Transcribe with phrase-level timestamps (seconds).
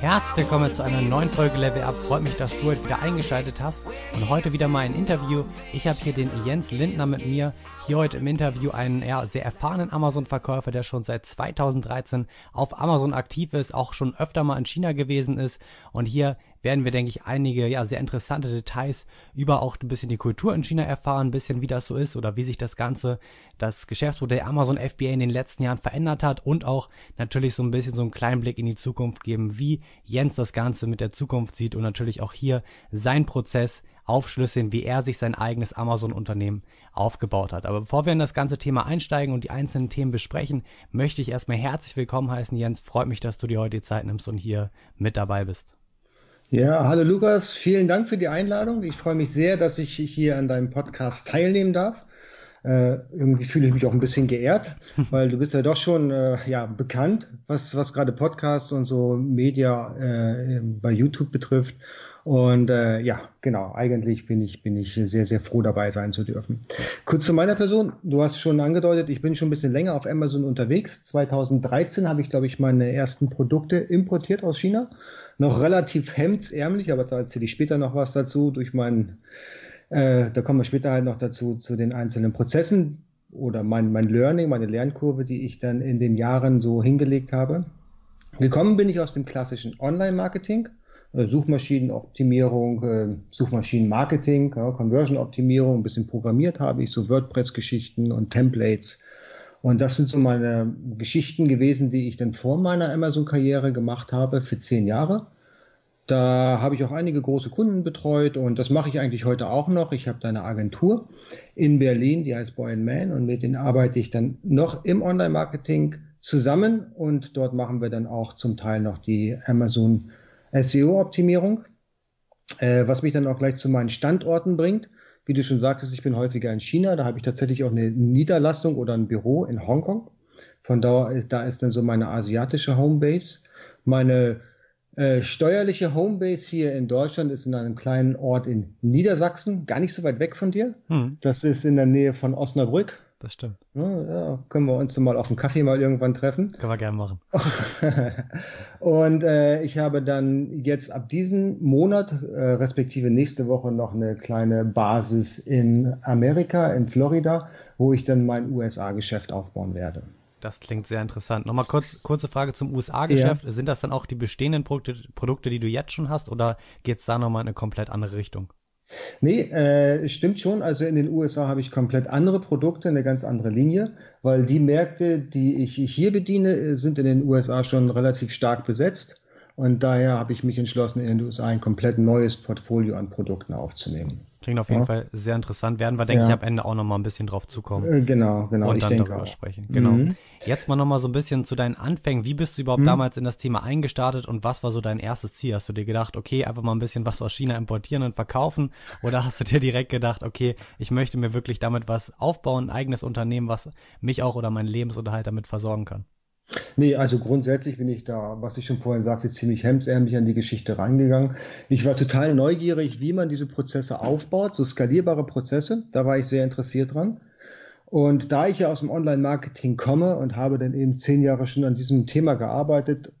[0.00, 1.94] Herzlich willkommen zu einer neuen Folge Level Up.
[2.08, 3.82] Freut mich, dass du heute wieder eingeschaltet hast
[4.14, 5.44] und heute wieder mal ein Interview.
[5.72, 7.52] Ich habe hier den Jens Lindner mit mir.
[7.86, 13.14] Hier heute im Interview einen ja, sehr erfahrenen Amazon-Verkäufer, der schon seit 2013 auf Amazon
[13.14, 15.60] aktiv ist, auch schon öfter mal in China gewesen ist.
[15.92, 16.36] Und hier
[16.66, 19.06] werden wir, denke ich, einige ja sehr interessante Details
[19.36, 22.16] über auch ein bisschen die Kultur in China erfahren, ein bisschen wie das so ist
[22.16, 23.20] oder wie sich das Ganze,
[23.56, 26.88] das Geschäftsmodell Amazon FBA in den letzten Jahren verändert hat und auch
[27.18, 30.52] natürlich so ein bisschen so einen kleinen Blick in die Zukunft geben, wie Jens das
[30.52, 35.18] Ganze mit der Zukunft sieht und natürlich auch hier sein Prozess aufschlüsseln, wie er sich
[35.18, 37.64] sein eigenes Amazon-Unternehmen aufgebaut hat.
[37.64, 41.30] Aber bevor wir in das ganze Thema einsteigen und die einzelnen Themen besprechen, möchte ich
[41.30, 42.58] erstmal herzlich willkommen heißen.
[42.58, 45.75] Jens, freut mich, dass du dir heute die Zeit nimmst und hier mit dabei bist.
[46.48, 48.84] Ja, hallo Lukas, vielen Dank für die Einladung.
[48.84, 52.04] Ich freue mich sehr, dass ich hier an deinem Podcast teilnehmen darf.
[52.62, 54.76] Äh, irgendwie fühle ich mich auch ein bisschen geehrt,
[55.10, 59.16] weil du bist ja doch schon äh, ja, bekannt, was, was gerade Podcasts und so
[59.16, 61.74] Media äh, bei YouTube betrifft.
[62.22, 66.22] Und äh, ja, genau, eigentlich bin ich, bin ich sehr, sehr froh dabei sein zu
[66.22, 66.60] dürfen.
[67.06, 67.94] Kurz zu meiner Person.
[68.04, 71.02] Du hast schon angedeutet, ich bin schon ein bisschen länger auf Amazon unterwegs.
[71.04, 74.90] 2013 habe ich, glaube ich, meine ersten Produkte importiert aus China
[75.38, 79.18] noch relativ hemdsärmlich, aber da erzähle ich später noch was dazu, durch meinen,
[79.90, 82.98] äh, da kommen wir später halt noch dazu, zu den einzelnen Prozessen
[83.32, 87.66] oder mein, mein Learning, meine Lernkurve, die ich dann in den Jahren so hingelegt habe.
[88.38, 90.68] Gekommen bin ich aus dem klassischen Online-Marketing,
[91.12, 99.00] äh, Suchmaschinenoptimierung, äh, Suchmaschinenmarketing, Conversion-Optimierung, ein bisschen programmiert habe ich, so WordPress-Geschichten und Templates
[99.66, 104.40] und das sind so meine Geschichten gewesen, die ich dann vor meiner Amazon-Karriere gemacht habe
[104.40, 105.26] für zehn Jahre.
[106.06, 109.66] Da habe ich auch einige große Kunden betreut und das mache ich eigentlich heute auch
[109.66, 109.90] noch.
[109.90, 111.08] Ich habe da eine Agentur
[111.56, 115.96] in Berlin, die heißt Boy Man und mit denen arbeite ich dann noch im Online-Marketing
[116.20, 120.12] zusammen und dort machen wir dann auch zum Teil noch die Amazon
[120.52, 121.64] SEO-Optimierung,
[122.58, 124.88] äh, was mich dann auch gleich zu meinen Standorten bringt.
[125.26, 126.96] Wie du schon sagtest, ich bin häufiger in China.
[126.96, 130.08] Da habe ich tatsächlich auch eine Niederlassung oder ein Büro in Hongkong.
[130.62, 133.40] Von da ist, da ist dann so meine asiatische Homebase.
[133.84, 134.40] Meine
[134.96, 139.94] äh, steuerliche Homebase hier in Deutschland ist in einem kleinen Ort in Niedersachsen, gar nicht
[139.94, 140.74] so weit weg von dir.
[140.88, 141.18] Hm.
[141.20, 143.56] Das ist in der Nähe von Osnabrück das stimmt.
[143.74, 146.48] Ja, ja, können wir uns mal auf einen Kaffee mal irgendwann treffen.
[146.52, 147.20] Können wir gerne machen.
[148.78, 154.14] und äh, ich habe dann jetzt ab diesem Monat, äh, respektive nächste Woche, noch eine
[154.14, 157.48] kleine Basis in Amerika, in Florida,
[157.78, 160.04] wo ich dann mein USA-Geschäft aufbauen werde.
[160.38, 161.46] Das klingt sehr interessant.
[161.46, 163.44] Nochmal kurz, kurze Frage zum USA-Geschäft.
[163.44, 163.50] Ja.
[163.50, 167.00] Sind das dann auch die bestehenden Produkte, Produkte, die du jetzt schon hast, oder geht
[167.00, 168.52] es da nochmal in eine komplett andere Richtung?
[169.20, 170.62] Nee, äh, stimmt schon.
[170.62, 173.92] Also in den USA habe ich komplett andere Produkte, eine ganz andere Linie,
[174.22, 179.22] weil die Märkte, die ich hier bediene, sind in den USA schon relativ stark besetzt.
[179.56, 183.54] Und daher habe ich mich entschlossen, in den USA ein komplett neues Portfolio an Produkten
[183.54, 184.20] aufzunehmen.
[184.46, 184.86] Klingt auf jeden ja.
[184.86, 185.80] Fall sehr interessant.
[185.80, 186.28] Werden wir, denke ja.
[186.28, 187.92] ich, am Ende auch noch mal ein bisschen drauf zukommen.
[187.92, 188.70] Äh, genau, genau.
[188.70, 189.26] Und dann darüber auch.
[189.26, 189.66] sprechen.
[189.68, 189.90] Genau.
[189.90, 190.14] Mhm.
[190.44, 192.24] Jetzt mal noch mal so ein bisschen zu deinen Anfängen.
[192.24, 192.86] Wie bist du überhaupt mhm.
[192.86, 195.56] damals in das Thema eingestartet und was war so dein erstes Ziel?
[195.56, 198.70] Hast du dir gedacht, okay, einfach mal ein bisschen was aus China importieren und verkaufen?
[199.02, 202.70] Oder hast du dir direkt gedacht, okay, ich möchte mir wirklich damit was aufbauen, ein
[202.70, 203.68] eigenes Unternehmen, was
[204.00, 206.04] mich auch oder meinen Lebensunterhalt damit versorgen kann?
[206.76, 210.34] Nee, also grundsätzlich bin ich da, was ich schon vorhin sagte, ziemlich hemsärmlich an die
[210.34, 211.36] Geschichte reingegangen.
[211.68, 215.84] Ich war total neugierig, wie man diese Prozesse aufbaut, so skalierbare Prozesse.
[215.90, 217.20] Da war ich sehr interessiert dran.
[217.86, 221.64] Und da ich ja aus dem Online-Marketing komme und habe dann eben zehn Jahre schon
[221.64, 223.12] an diesem Thema gearbeitet,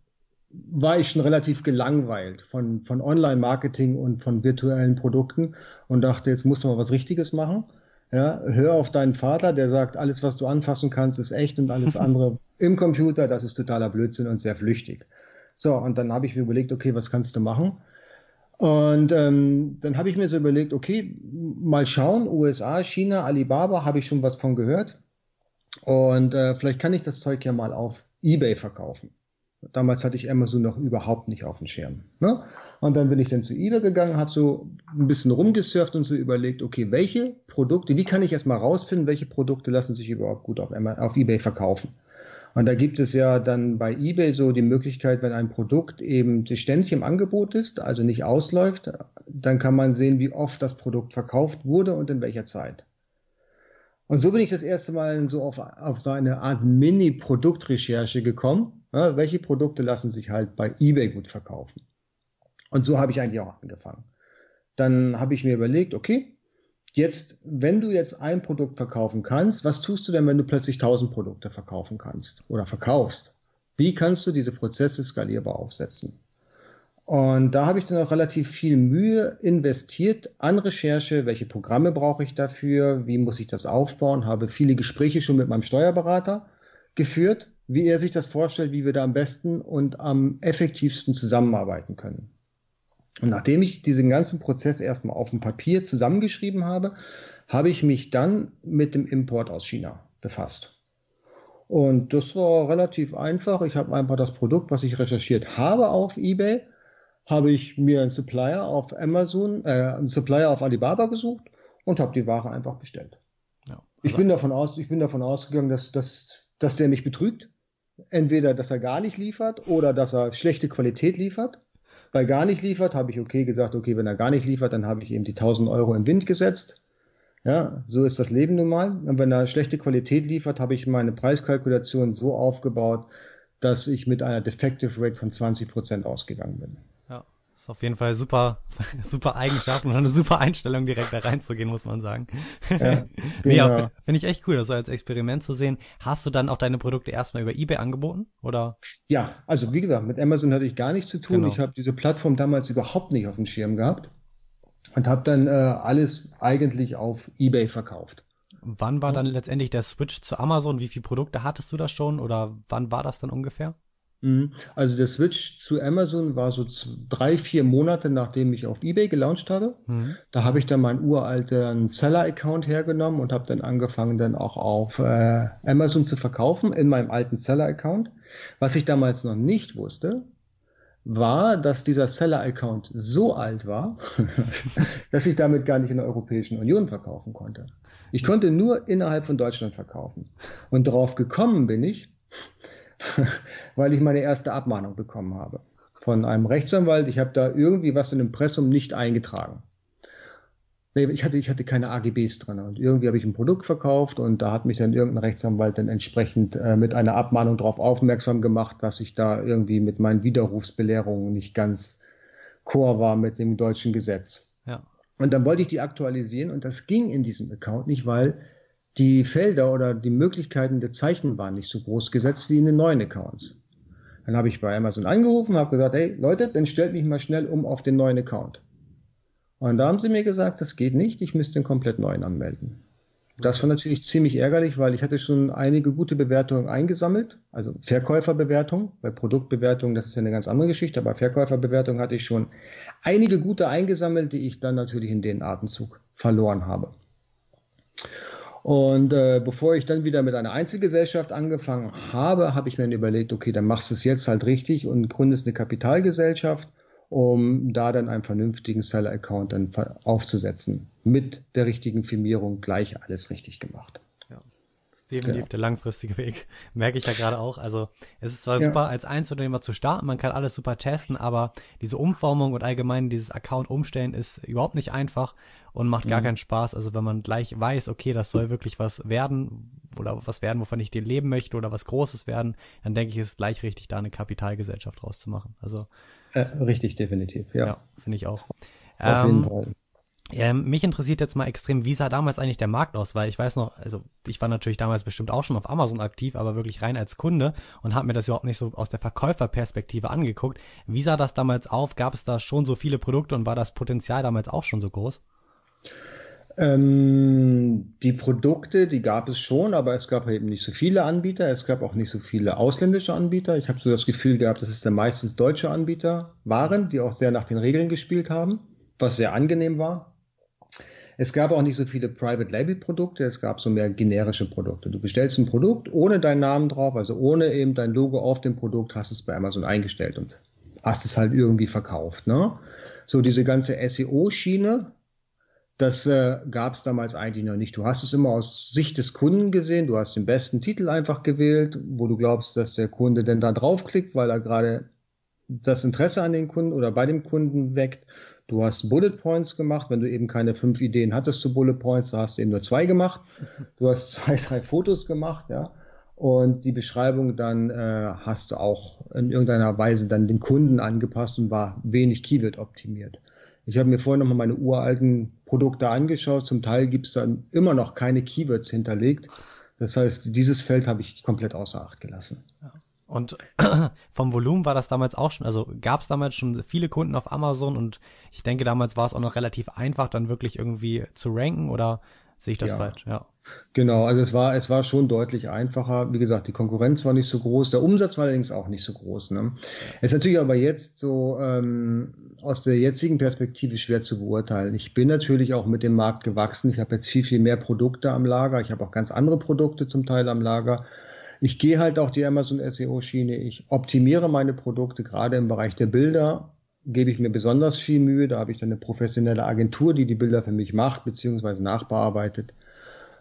[0.50, 5.54] war ich schon relativ gelangweilt von, von Online-Marketing und von virtuellen Produkten
[5.88, 7.64] und dachte, jetzt muss man was Richtiges machen.
[8.12, 11.70] Ja, hör auf deinen Vater, der sagt, alles, was du anfassen kannst, ist echt und
[11.70, 15.06] alles andere im Computer, das ist totaler Blödsinn und sehr flüchtig.
[15.54, 17.78] So, und dann habe ich mir überlegt, okay, was kannst du machen?
[18.58, 23.98] Und ähm, dann habe ich mir so überlegt, okay, mal schauen, USA, China, Alibaba, habe
[23.98, 24.98] ich schon was von gehört.
[25.82, 29.10] Und äh, vielleicht kann ich das Zeug ja mal auf eBay verkaufen.
[29.72, 32.02] Damals hatte ich Amazon noch überhaupt nicht auf dem Schirm.
[32.20, 32.44] Ne?
[32.80, 36.14] Und dann bin ich dann zu eBay gegangen, habe so ein bisschen rumgesurft und so
[36.14, 40.60] überlegt, okay, welche Produkte, wie kann ich erstmal rausfinden, welche Produkte lassen sich überhaupt gut
[40.60, 41.90] auf, auf eBay verkaufen?
[42.56, 46.46] Und da gibt es ja dann bei eBay so die Möglichkeit, wenn ein Produkt eben
[46.56, 48.90] ständig im Angebot ist, also nicht ausläuft,
[49.26, 52.86] dann kann man sehen, wie oft das Produkt verkauft wurde und in welcher Zeit.
[54.06, 58.86] Und so bin ich das erste Mal so auf, auf so eine Art Mini-Produktrecherche gekommen.
[58.90, 61.82] Ja, welche Produkte lassen sich halt bei eBay gut verkaufen?
[62.70, 64.04] Und so habe ich eigentlich auch angefangen.
[64.76, 66.35] Dann habe ich mir überlegt, okay,
[66.96, 70.76] Jetzt, wenn du jetzt ein Produkt verkaufen kannst, was tust du denn, wenn du plötzlich
[70.76, 73.34] 1000 Produkte verkaufen kannst oder verkaufst?
[73.76, 76.18] Wie kannst du diese Prozesse skalierbar aufsetzen?
[77.04, 81.26] Und da habe ich dann auch relativ viel Mühe investiert an Recherche.
[81.26, 83.06] Welche Programme brauche ich dafür?
[83.06, 84.24] Wie muss ich das aufbauen?
[84.24, 86.46] Habe viele Gespräche schon mit meinem Steuerberater
[86.94, 91.96] geführt, wie er sich das vorstellt, wie wir da am besten und am effektivsten zusammenarbeiten
[91.96, 92.30] können.
[93.20, 96.94] Und nachdem ich diesen ganzen Prozess erstmal auf dem Papier zusammengeschrieben habe,
[97.48, 100.82] habe ich mich dann mit dem Import aus China befasst.
[101.68, 103.62] Und das war relativ einfach.
[103.62, 106.62] Ich habe einfach das Produkt, was ich recherchiert habe auf eBay,
[107.24, 111.44] habe ich mir einen Supplier auf Amazon, äh, einen Supplier auf Alibaba gesucht
[111.84, 113.18] und habe die Ware einfach bestellt.
[113.66, 117.02] Ja, also ich bin davon aus, ich bin davon ausgegangen, dass, dass, dass der mich
[117.02, 117.50] betrügt.
[118.10, 121.60] Entweder, dass er gar nicht liefert oder dass er schlechte Qualität liefert.
[122.16, 124.86] Bei gar nicht liefert habe ich okay gesagt, okay, wenn er gar nicht liefert, dann
[124.86, 126.80] habe ich eben die 1000 Euro im Wind gesetzt.
[127.44, 128.90] Ja, so ist das Leben nun mal.
[129.04, 133.04] Und wenn er schlechte Qualität liefert, habe ich meine Preiskalkulation so aufgebaut,
[133.60, 136.78] dass ich mit einer Defective Rate von 20 Prozent ausgegangen bin.
[137.56, 138.60] Das ist auf jeden Fall super,
[139.02, 142.26] super Eigenschaft und eine super Einstellung, direkt da reinzugehen, muss man sagen.
[142.68, 143.06] Ja,
[143.44, 143.90] nee, genau.
[144.04, 145.78] finde ich echt cool, das so als Experiment zu sehen.
[145.98, 148.76] Hast du dann auch deine Produkte erstmal über eBay angeboten, oder?
[149.06, 151.36] Ja, also wie gesagt, mit Amazon hatte ich gar nichts zu tun.
[151.36, 151.48] Genau.
[151.54, 154.10] Ich habe diese Plattform damals überhaupt nicht auf dem Schirm gehabt
[154.94, 158.22] und habe dann äh, alles eigentlich auf eBay verkauft.
[158.60, 160.78] Wann war dann letztendlich der Switch zu Amazon?
[160.78, 163.76] Wie viele Produkte hattest du da schon oder wann war das dann ungefähr?
[164.20, 164.52] Mhm.
[164.74, 166.66] Also der Switch zu Amazon war so
[167.08, 169.74] drei, vier Monate, nachdem ich auf eBay gelauncht habe.
[169.86, 170.16] Mhm.
[170.30, 174.98] Da habe ich dann meinen uralten Seller-Account hergenommen und habe dann angefangen, dann auch auf
[174.98, 178.10] äh, Amazon zu verkaufen in meinem alten Seller-Account.
[178.58, 180.24] Was ich damals noch nicht wusste,
[181.04, 183.98] war, dass dieser Seller-Account so alt war,
[185.12, 187.66] dass ich damit gar nicht in der Europäischen Union verkaufen konnte.
[188.12, 190.30] Ich konnte nur innerhalb von Deutschland verkaufen.
[190.70, 192.08] Und darauf gekommen bin ich,
[193.76, 195.60] weil ich meine erste Abmahnung bekommen habe
[195.94, 197.08] von einem Rechtsanwalt.
[197.08, 199.62] Ich habe da irgendwie was in Impressum nicht eingetragen.
[200.94, 204.40] Ich hatte, ich hatte keine AGBs drin und irgendwie habe ich ein Produkt verkauft und
[204.40, 208.78] da hat mich dann irgendein Rechtsanwalt dann entsprechend äh, mit einer Abmahnung darauf aufmerksam gemacht,
[208.80, 212.00] dass ich da irgendwie mit meinen Widerrufsbelehrungen nicht ganz
[212.64, 214.54] chor war mit dem deutschen Gesetz.
[214.64, 214.84] Ja.
[215.18, 218.38] Und dann wollte ich die aktualisieren und das ging in diesem Account nicht, weil
[218.98, 222.76] die Felder oder die Möglichkeiten der Zeichen waren nicht so groß gesetzt wie in den
[222.76, 223.56] neuen Accounts.
[224.24, 227.20] Dann habe ich bei Amazon angerufen und habe gesagt, hey Leute, dann stellt mich mal
[227.20, 228.62] schnell um auf den neuen Account.
[229.58, 232.82] Und da haben sie mir gesagt, das geht nicht, ich müsste den komplett neuen anmelden.
[233.38, 238.92] Das war natürlich ziemlich ärgerlich, weil ich hatte schon einige gute Bewertungen eingesammelt, also Verkäuferbewertungen.
[239.02, 242.48] Bei Produktbewertungen, das ist ja eine ganz andere Geschichte, aber Verkäuferbewertungen hatte ich schon
[243.02, 246.92] einige gute eingesammelt, die ich dann natürlich in den Atemzug verloren habe.
[248.66, 253.32] Und äh, bevor ich dann wieder mit einer Einzelgesellschaft angefangen habe, habe ich mir überlegt,
[253.32, 256.68] okay, dann machst du es jetzt halt richtig und gründest eine Kapitalgesellschaft,
[257.08, 259.70] um da dann einen vernünftigen Seller-Account dann
[260.02, 260.90] aufzusetzen.
[261.04, 264.00] Mit der richtigen Firmierung gleich alles richtig gemacht
[265.10, 265.48] definitiv genau.
[265.48, 266.46] der langfristige Weg.
[266.74, 267.58] Merke ich ja gerade auch.
[267.58, 267.88] Also
[268.20, 268.66] es ist zwar ja.
[268.66, 273.10] super, als Einzelunternehmer zu starten, man kann alles super testen, aber diese Umformung und allgemein
[273.10, 275.34] dieses Account umstellen ist überhaupt nicht einfach
[275.76, 276.24] und macht gar mhm.
[276.24, 276.74] keinen Spaß.
[276.74, 280.80] Also wenn man gleich weiß, okay, das soll wirklich was werden oder was werden, wovon
[280.80, 283.86] ich den leben möchte oder was Großes werden, dann denke ich, ist es gleich richtig,
[283.86, 285.54] da eine Kapitalgesellschaft rauszumachen.
[285.60, 285.86] Also
[286.32, 287.66] äh, richtig, definitiv, ja.
[287.66, 288.40] ja finde ich auch.
[288.98, 289.74] Auf jeden ähm, Fall.
[290.32, 293.14] Ähm, mich interessiert jetzt mal extrem, wie sah damals eigentlich der Markt aus?
[293.14, 296.36] Weil ich weiß noch, also ich war natürlich damals bestimmt auch schon auf Amazon aktiv,
[296.36, 297.52] aber wirklich rein als Kunde
[297.82, 300.58] und habe mir das überhaupt nicht so aus der Verkäuferperspektive angeguckt.
[300.86, 301.96] Wie sah das damals auf?
[301.96, 304.88] Gab es da schon so viele Produkte und war das Potenzial damals auch schon so
[304.88, 305.20] groß?
[306.58, 311.50] Ähm, die Produkte, die gab es schon, aber es gab eben nicht so viele Anbieter.
[311.50, 313.58] Es gab auch nicht so viele ausländische Anbieter.
[313.58, 317.12] Ich habe so das Gefühl gehabt, dass es dann meistens deutsche Anbieter waren, die auch
[317.12, 318.60] sehr nach den Regeln gespielt haben,
[318.98, 320.14] was sehr angenehm war.
[321.18, 324.90] Es gab auch nicht so viele Private Label Produkte, es gab so mehr generische Produkte.
[324.90, 328.56] Du bestellst ein Produkt ohne deinen Namen drauf, also ohne eben dein Logo auf dem
[328.56, 330.36] Produkt, hast es bei Amazon eingestellt und
[330.82, 332.26] hast es halt irgendwie verkauft.
[332.26, 332.52] Ne?
[333.06, 334.92] So diese ganze SEO-Schiene,
[335.78, 337.76] das äh, gab es damals eigentlich noch nicht.
[337.76, 339.86] Du hast es immer aus Sicht des Kunden gesehen.
[339.86, 343.52] Du hast den besten Titel einfach gewählt, wo du glaubst, dass der Kunde denn da
[343.52, 344.88] draufklickt, weil er gerade
[345.48, 348.06] das Interesse an den Kunden oder bei dem Kunden weckt.
[348.46, 352.12] Du hast Bullet Points gemacht, wenn du eben keine fünf Ideen hattest zu Bullet Points,
[352.12, 353.20] da hast du eben nur zwei gemacht.
[353.76, 355.72] Du hast zwei, drei Fotos gemacht, ja.
[356.14, 361.38] Und die Beschreibung dann äh, hast du auch in irgendeiner Weise dann den Kunden angepasst
[361.38, 363.20] und war wenig Keyword optimiert.
[363.66, 366.46] Ich habe mir vorhin nochmal meine uralten Produkte angeschaut.
[366.46, 369.28] Zum Teil gibt es dann immer noch keine Keywords hinterlegt.
[369.78, 372.44] Das heißt, dieses Feld habe ich komplett außer Acht gelassen.
[373.06, 373.36] Und
[374.10, 377.30] vom Volumen war das damals auch schon, also gab es damals schon viele Kunden auf
[377.30, 378.00] Amazon und
[378.32, 382.00] ich denke, damals war es auch noch relativ einfach, dann wirklich irgendwie zu ranken oder
[382.38, 382.76] sehe ich das Ja.
[382.76, 383.04] falsch?
[383.06, 383.26] Ja.
[383.74, 386.12] Genau, also es war, es war schon deutlich einfacher.
[386.12, 388.92] Wie gesagt, die Konkurrenz war nicht so groß, der Umsatz war allerdings auch nicht so
[388.92, 389.30] groß.
[389.30, 389.52] Ne?
[390.00, 392.12] Es ist natürlich aber jetzt so ähm,
[392.42, 394.74] aus der jetzigen Perspektive schwer zu beurteilen.
[394.74, 396.70] Ich bin natürlich auch mit dem Markt gewachsen.
[396.70, 398.60] Ich habe jetzt viel, viel mehr Produkte am Lager.
[398.60, 400.84] Ich habe auch ganz andere Produkte zum Teil am Lager.
[401.40, 403.36] Ich gehe halt auch die Amazon SEO-Schiene.
[403.36, 406.50] Ich optimiere meine Produkte, gerade im Bereich der Bilder
[406.86, 408.28] gebe ich mir besonders viel Mühe.
[408.28, 412.54] Da habe ich dann eine professionelle Agentur, die die Bilder für mich macht, beziehungsweise nachbearbeitet.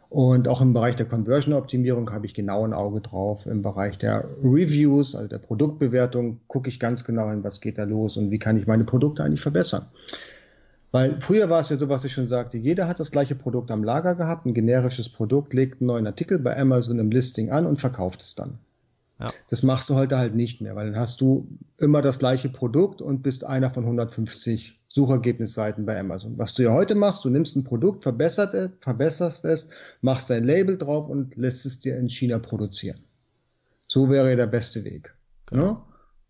[0.10, 3.46] Und auch im Bereich der Conversion-Optimierung habe ich genau ein Auge drauf.
[3.48, 7.84] Im Bereich der Reviews, also der Produktbewertung, gucke ich ganz genau hin, was geht da
[7.84, 9.88] los und wie kann ich meine Produkte eigentlich verbessern.
[10.92, 13.72] Weil früher war es ja so, was ich schon sagte, jeder hat das gleiche Produkt
[13.72, 17.66] am Lager gehabt, ein generisches Produkt, legt einen neuen Artikel bei Amazon im Listing an
[17.66, 18.60] und verkauft es dann.
[19.20, 19.32] Ja.
[19.50, 23.02] Das machst du heute halt nicht mehr, weil dann hast du immer das gleiche Produkt
[23.02, 26.38] und bist einer von 150 Suchergebnisseiten bei Amazon.
[26.38, 29.70] Was du ja heute machst, du nimmst ein Produkt, verbessert es, verbesserst es,
[30.02, 33.00] machst dein Label drauf und lässt es dir in China produzieren.
[33.88, 35.14] So wäre ja der beste Weg.
[35.46, 35.66] Genau.
[35.66, 35.78] Ne?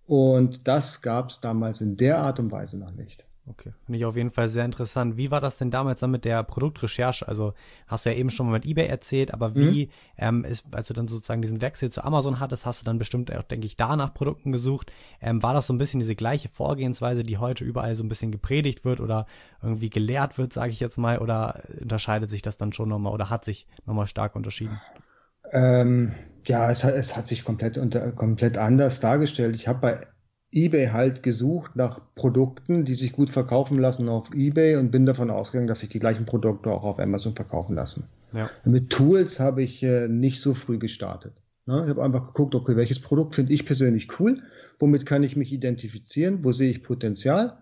[0.07, 3.24] Und das gab es damals in der Art und Weise noch nicht.
[3.47, 5.17] Okay, finde ich auf jeden Fall sehr interessant.
[5.17, 7.27] Wie war das denn damals dann mit der Produktrecherche?
[7.27, 7.53] Also
[7.85, 10.95] hast du ja eben schon mal mit eBay erzählt, aber wie ähm, ist, als du
[10.95, 13.95] dann sozusagen diesen Wechsel zu Amazon hattest, hast du dann bestimmt auch, denke ich, da
[13.95, 14.91] nach Produkten gesucht.
[15.21, 18.31] Ähm, war das so ein bisschen diese gleiche Vorgehensweise, die heute überall so ein bisschen
[18.31, 19.27] gepredigt wird oder
[19.61, 23.29] irgendwie gelehrt wird, sage ich jetzt mal, oder unterscheidet sich das dann schon nochmal oder
[23.29, 24.81] hat sich nochmal stark unterschieden?
[25.51, 26.13] Ähm,
[26.47, 29.55] ja, es hat, es hat sich komplett, unter, komplett anders dargestellt.
[29.55, 30.07] Ich habe bei
[30.51, 35.29] eBay halt gesucht nach Produkten, die sich gut verkaufen lassen auf eBay und bin davon
[35.29, 38.05] ausgegangen, dass sich die gleichen Produkte auch auf Amazon verkaufen lassen.
[38.33, 38.49] Ja.
[38.63, 41.33] Mit Tools habe ich äh, nicht so früh gestartet.
[41.65, 41.83] Ne?
[41.83, 44.41] Ich habe einfach geguckt, okay, welches Produkt finde ich persönlich cool,
[44.79, 47.57] womit kann ich mich identifizieren, wo sehe ich Potenzial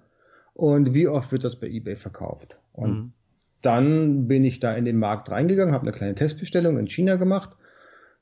[0.53, 2.57] und wie oft wird das bei eBay verkauft.
[2.73, 3.13] Und Mhm.
[3.61, 7.51] dann bin ich da in den Markt reingegangen, habe eine kleine Testbestellung in China gemacht,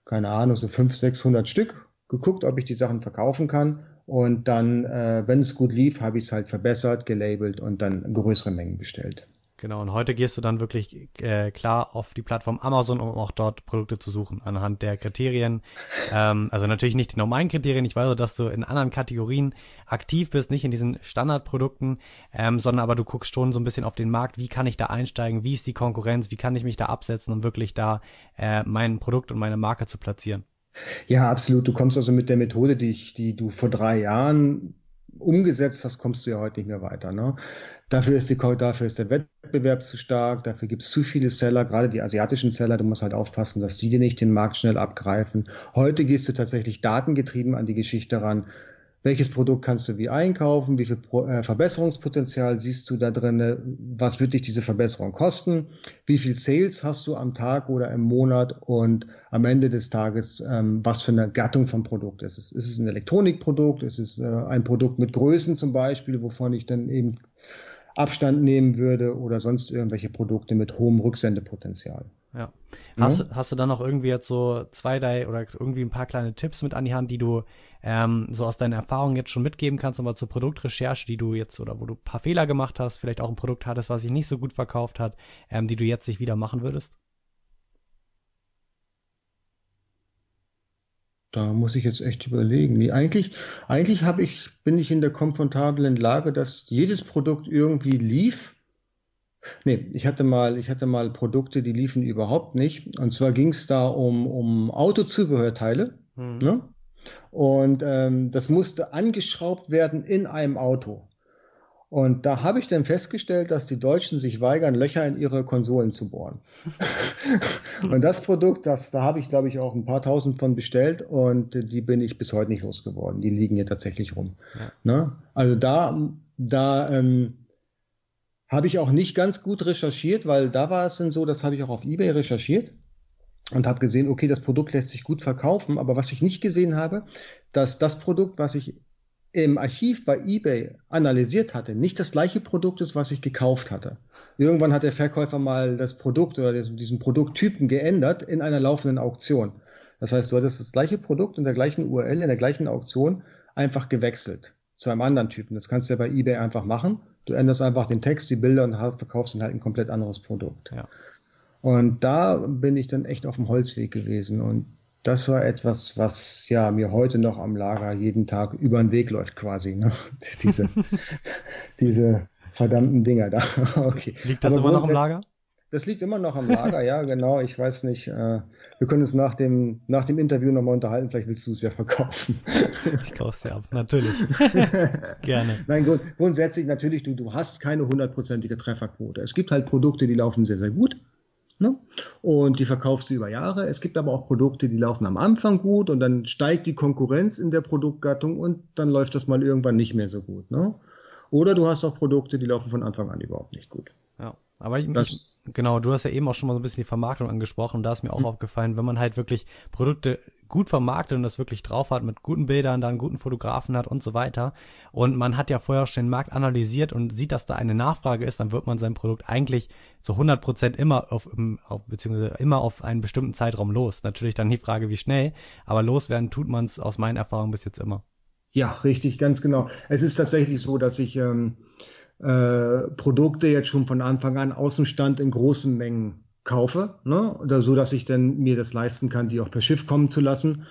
[0.06, 3.86] keine Ahnung, so 500, 600 Stück, geguckt, ob ich die Sachen verkaufen kann.
[4.12, 8.14] Und dann, äh, wenn es gut lief, habe ich es halt verbessert, gelabelt und dann
[8.14, 9.26] größere Mengen bestellt.
[9.56, 13.32] Genau, und heute gehst du dann wirklich äh, klar auf die Plattform Amazon, um auch
[13.32, 15.62] dort Produkte zu suchen, anhand der Kriterien.
[16.14, 17.86] Ähm, also natürlich nicht die normalen Kriterien.
[17.86, 22.00] Ich weiß auch, dass du in anderen Kategorien aktiv bist, nicht in diesen Standardprodukten,
[22.34, 24.76] ähm, sondern aber du guckst schon so ein bisschen auf den Markt, wie kann ich
[24.76, 28.02] da einsteigen, wie ist die Konkurrenz, wie kann ich mich da absetzen, um wirklich da
[28.38, 30.44] äh, mein Produkt und meine Marke zu platzieren.
[31.08, 31.68] Ja, absolut.
[31.68, 34.74] Du kommst also mit der Methode, die, ich, die du vor drei Jahren
[35.20, 37.12] umgesetzt hast, kommst du ja heute nicht mehr weiter.
[37.12, 37.36] Ne?
[37.90, 41.66] Dafür ist, die, dafür ist der Wettbewerb zu stark, dafür gibt es zu viele Seller,
[41.66, 42.78] gerade die asiatischen Seller.
[42.78, 45.50] Du musst halt aufpassen, dass die dir nicht den Markt schnell abgreifen.
[45.76, 48.46] Heute gehst du tatsächlich datengetrieben an die Geschichte ran.
[49.04, 50.78] Welches Produkt kannst du wie einkaufen?
[50.78, 53.78] Wie viel Pro äh, Verbesserungspotenzial siehst du da drin?
[53.98, 55.68] Was wird dich diese Verbesserung kosten?
[56.06, 58.62] Wie viel Sales hast du am Tag oder im Monat?
[58.62, 62.52] Und am Ende des Tages, ähm, was für eine Gattung von Produkt ist es?
[62.52, 63.82] Ist es ein Elektronikprodukt?
[63.82, 67.18] Ist es äh, ein Produkt mit Größen zum Beispiel, wovon ich dann eben
[67.96, 72.06] Abstand nehmen würde oder sonst irgendwelche Produkte mit hohem Rücksendepotenzial?
[72.34, 72.54] Ja.
[72.98, 73.26] Hast, ja.
[73.32, 76.62] hast du dann noch irgendwie jetzt so zwei, drei oder irgendwie ein paar kleine Tipps
[76.62, 77.44] mit an die Hand, die du
[77.84, 81.60] ähm, so aus deiner Erfahrung jetzt schon mitgeben kannst, aber zur Produktrecherche, die du jetzt
[81.60, 84.12] oder wo du ein paar Fehler gemacht hast, vielleicht auch ein Produkt hattest, was sich
[84.12, 85.18] nicht so gut verkauft hat,
[85.50, 86.94] ähm, die du jetzt nicht wieder machen würdest?
[91.32, 92.78] Da muss ich jetzt echt überlegen.
[92.78, 93.34] Nee, eigentlich,
[93.68, 98.54] eigentlich ich, bin ich in der komfortablen Lage, dass jedes Produkt irgendwie lief.
[99.66, 103.00] Nee, ich hatte mal, ich hatte mal Produkte, die liefen überhaupt nicht.
[103.00, 105.94] Und zwar ging es da um, um Autozubehörteile.
[106.16, 106.38] Mhm.
[106.38, 106.62] Ne?
[107.32, 111.08] Und ähm, das musste angeschraubt werden in einem Auto.
[111.90, 115.92] Und da habe ich dann festgestellt, dass die Deutschen sich weigern, Löcher in ihre Konsolen
[115.92, 116.40] zu bohren.
[117.84, 121.02] und das Produkt, das, da habe ich, glaube ich, auch ein paar tausend von bestellt
[121.02, 123.20] und die bin ich bis heute nicht losgeworden.
[123.20, 124.36] Die liegen hier tatsächlich rum.
[124.58, 124.72] Ja.
[124.84, 125.12] Ne?
[125.34, 126.00] Also da,
[126.38, 127.34] da ähm,
[128.52, 131.56] habe ich auch nicht ganz gut recherchiert, weil da war es dann so, das habe
[131.56, 132.74] ich auch auf eBay recherchiert
[133.52, 136.76] und habe gesehen, okay, das Produkt lässt sich gut verkaufen, aber was ich nicht gesehen
[136.76, 137.06] habe,
[137.54, 138.76] dass das Produkt, was ich
[139.32, 143.96] im Archiv bei eBay analysiert hatte, nicht das gleiche Produkt ist, was ich gekauft hatte.
[144.38, 149.54] Irgendwann hat der Verkäufer mal das Produkt oder diesen Produkttypen geändert in einer laufenden Auktion.
[150.02, 153.24] Das heißt, du hattest das gleiche Produkt in der gleichen URL, in der gleichen Auktion
[153.56, 155.56] einfach gewechselt zu einem anderen Typen.
[155.56, 157.00] Das kannst du ja bei eBay einfach machen.
[157.26, 160.72] Du änderst einfach den Text, die Bilder und verkaufst dann halt ein komplett anderes Produkt.
[160.76, 160.88] Ja.
[161.62, 164.42] Und da bin ich dann echt auf dem Holzweg gewesen.
[164.42, 164.66] Und
[165.04, 169.10] das war etwas, was ja mir heute noch am Lager jeden Tag über den Weg
[169.12, 169.76] läuft, quasi.
[169.76, 169.92] Ne?
[170.44, 170.70] diese,
[171.80, 173.44] diese verdammten Dinger da.
[173.76, 174.16] okay.
[174.24, 175.22] Liegt das Aber immer noch im Lager?
[175.72, 177.40] Das liegt immer noch am Lager, ja, genau.
[177.40, 178.10] Ich weiß nicht.
[178.10, 178.42] Äh,
[178.80, 181.10] wir können uns nach dem, nach dem Interview nochmal unterhalten.
[181.10, 182.40] Vielleicht willst du es ja verkaufen.
[183.04, 184.12] Ich kaufe es dir ab, natürlich.
[185.22, 185.60] Gerne.
[185.68, 189.22] Nein, grund, grundsätzlich natürlich, du, du hast keine hundertprozentige Trefferquote.
[189.22, 190.98] Es gibt halt Produkte, die laufen sehr, sehr gut.
[191.60, 191.78] Ne?
[192.22, 193.68] Und die verkaufst du über Jahre.
[193.68, 197.38] Es gibt aber auch Produkte, die laufen am Anfang gut und dann steigt die Konkurrenz
[197.38, 200.50] in der Produktgattung und dann läuft das mal irgendwann nicht mehr so gut.
[200.50, 200.74] Ne?
[201.30, 203.92] Oder du hast auch Produkte, die laufen von Anfang an überhaupt nicht gut.
[204.20, 204.36] Ja.
[204.62, 206.88] Aber ich, ich, genau, du hast ja eben auch schon mal so ein bisschen die
[206.88, 208.26] Vermarktung angesprochen und da ist mir auch mhm.
[208.26, 212.46] aufgefallen, wenn man halt wirklich Produkte gut vermarktet und das wirklich drauf hat, mit guten
[212.46, 214.54] Bildern, dann guten Fotografen hat und so weiter
[214.92, 218.26] und man hat ja vorher schon den Markt analysiert und sieht, dass da eine Nachfrage
[218.26, 219.70] ist, dann wird man sein Produkt eigentlich
[220.04, 221.28] zu 100 Prozent immer auf,
[221.68, 224.04] auf, beziehungsweise immer auf einen bestimmten Zeitraum los.
[224.04, 225.34] Natürlich dann die Frage, wie schnell,
[225.66, 228.04] aber loswerden tut man es aus meinen Erfahrungen bis jetzt immer.
[228.54, 229.70] Ja, richtig, ganz genau.
[229.88, 231.56] Es ist tatsächlich so, dass ich ähm,
[232.24, 237.36] äh, Produkte jetzt schon von Anfang an aus dem Stand in großen Mengen kaufe, ne?
[237.38, 240.22] oder so, dass ich dann mir das leisten kann, die auch per Schiff kommen zu
[240.22, 240.66] lassen.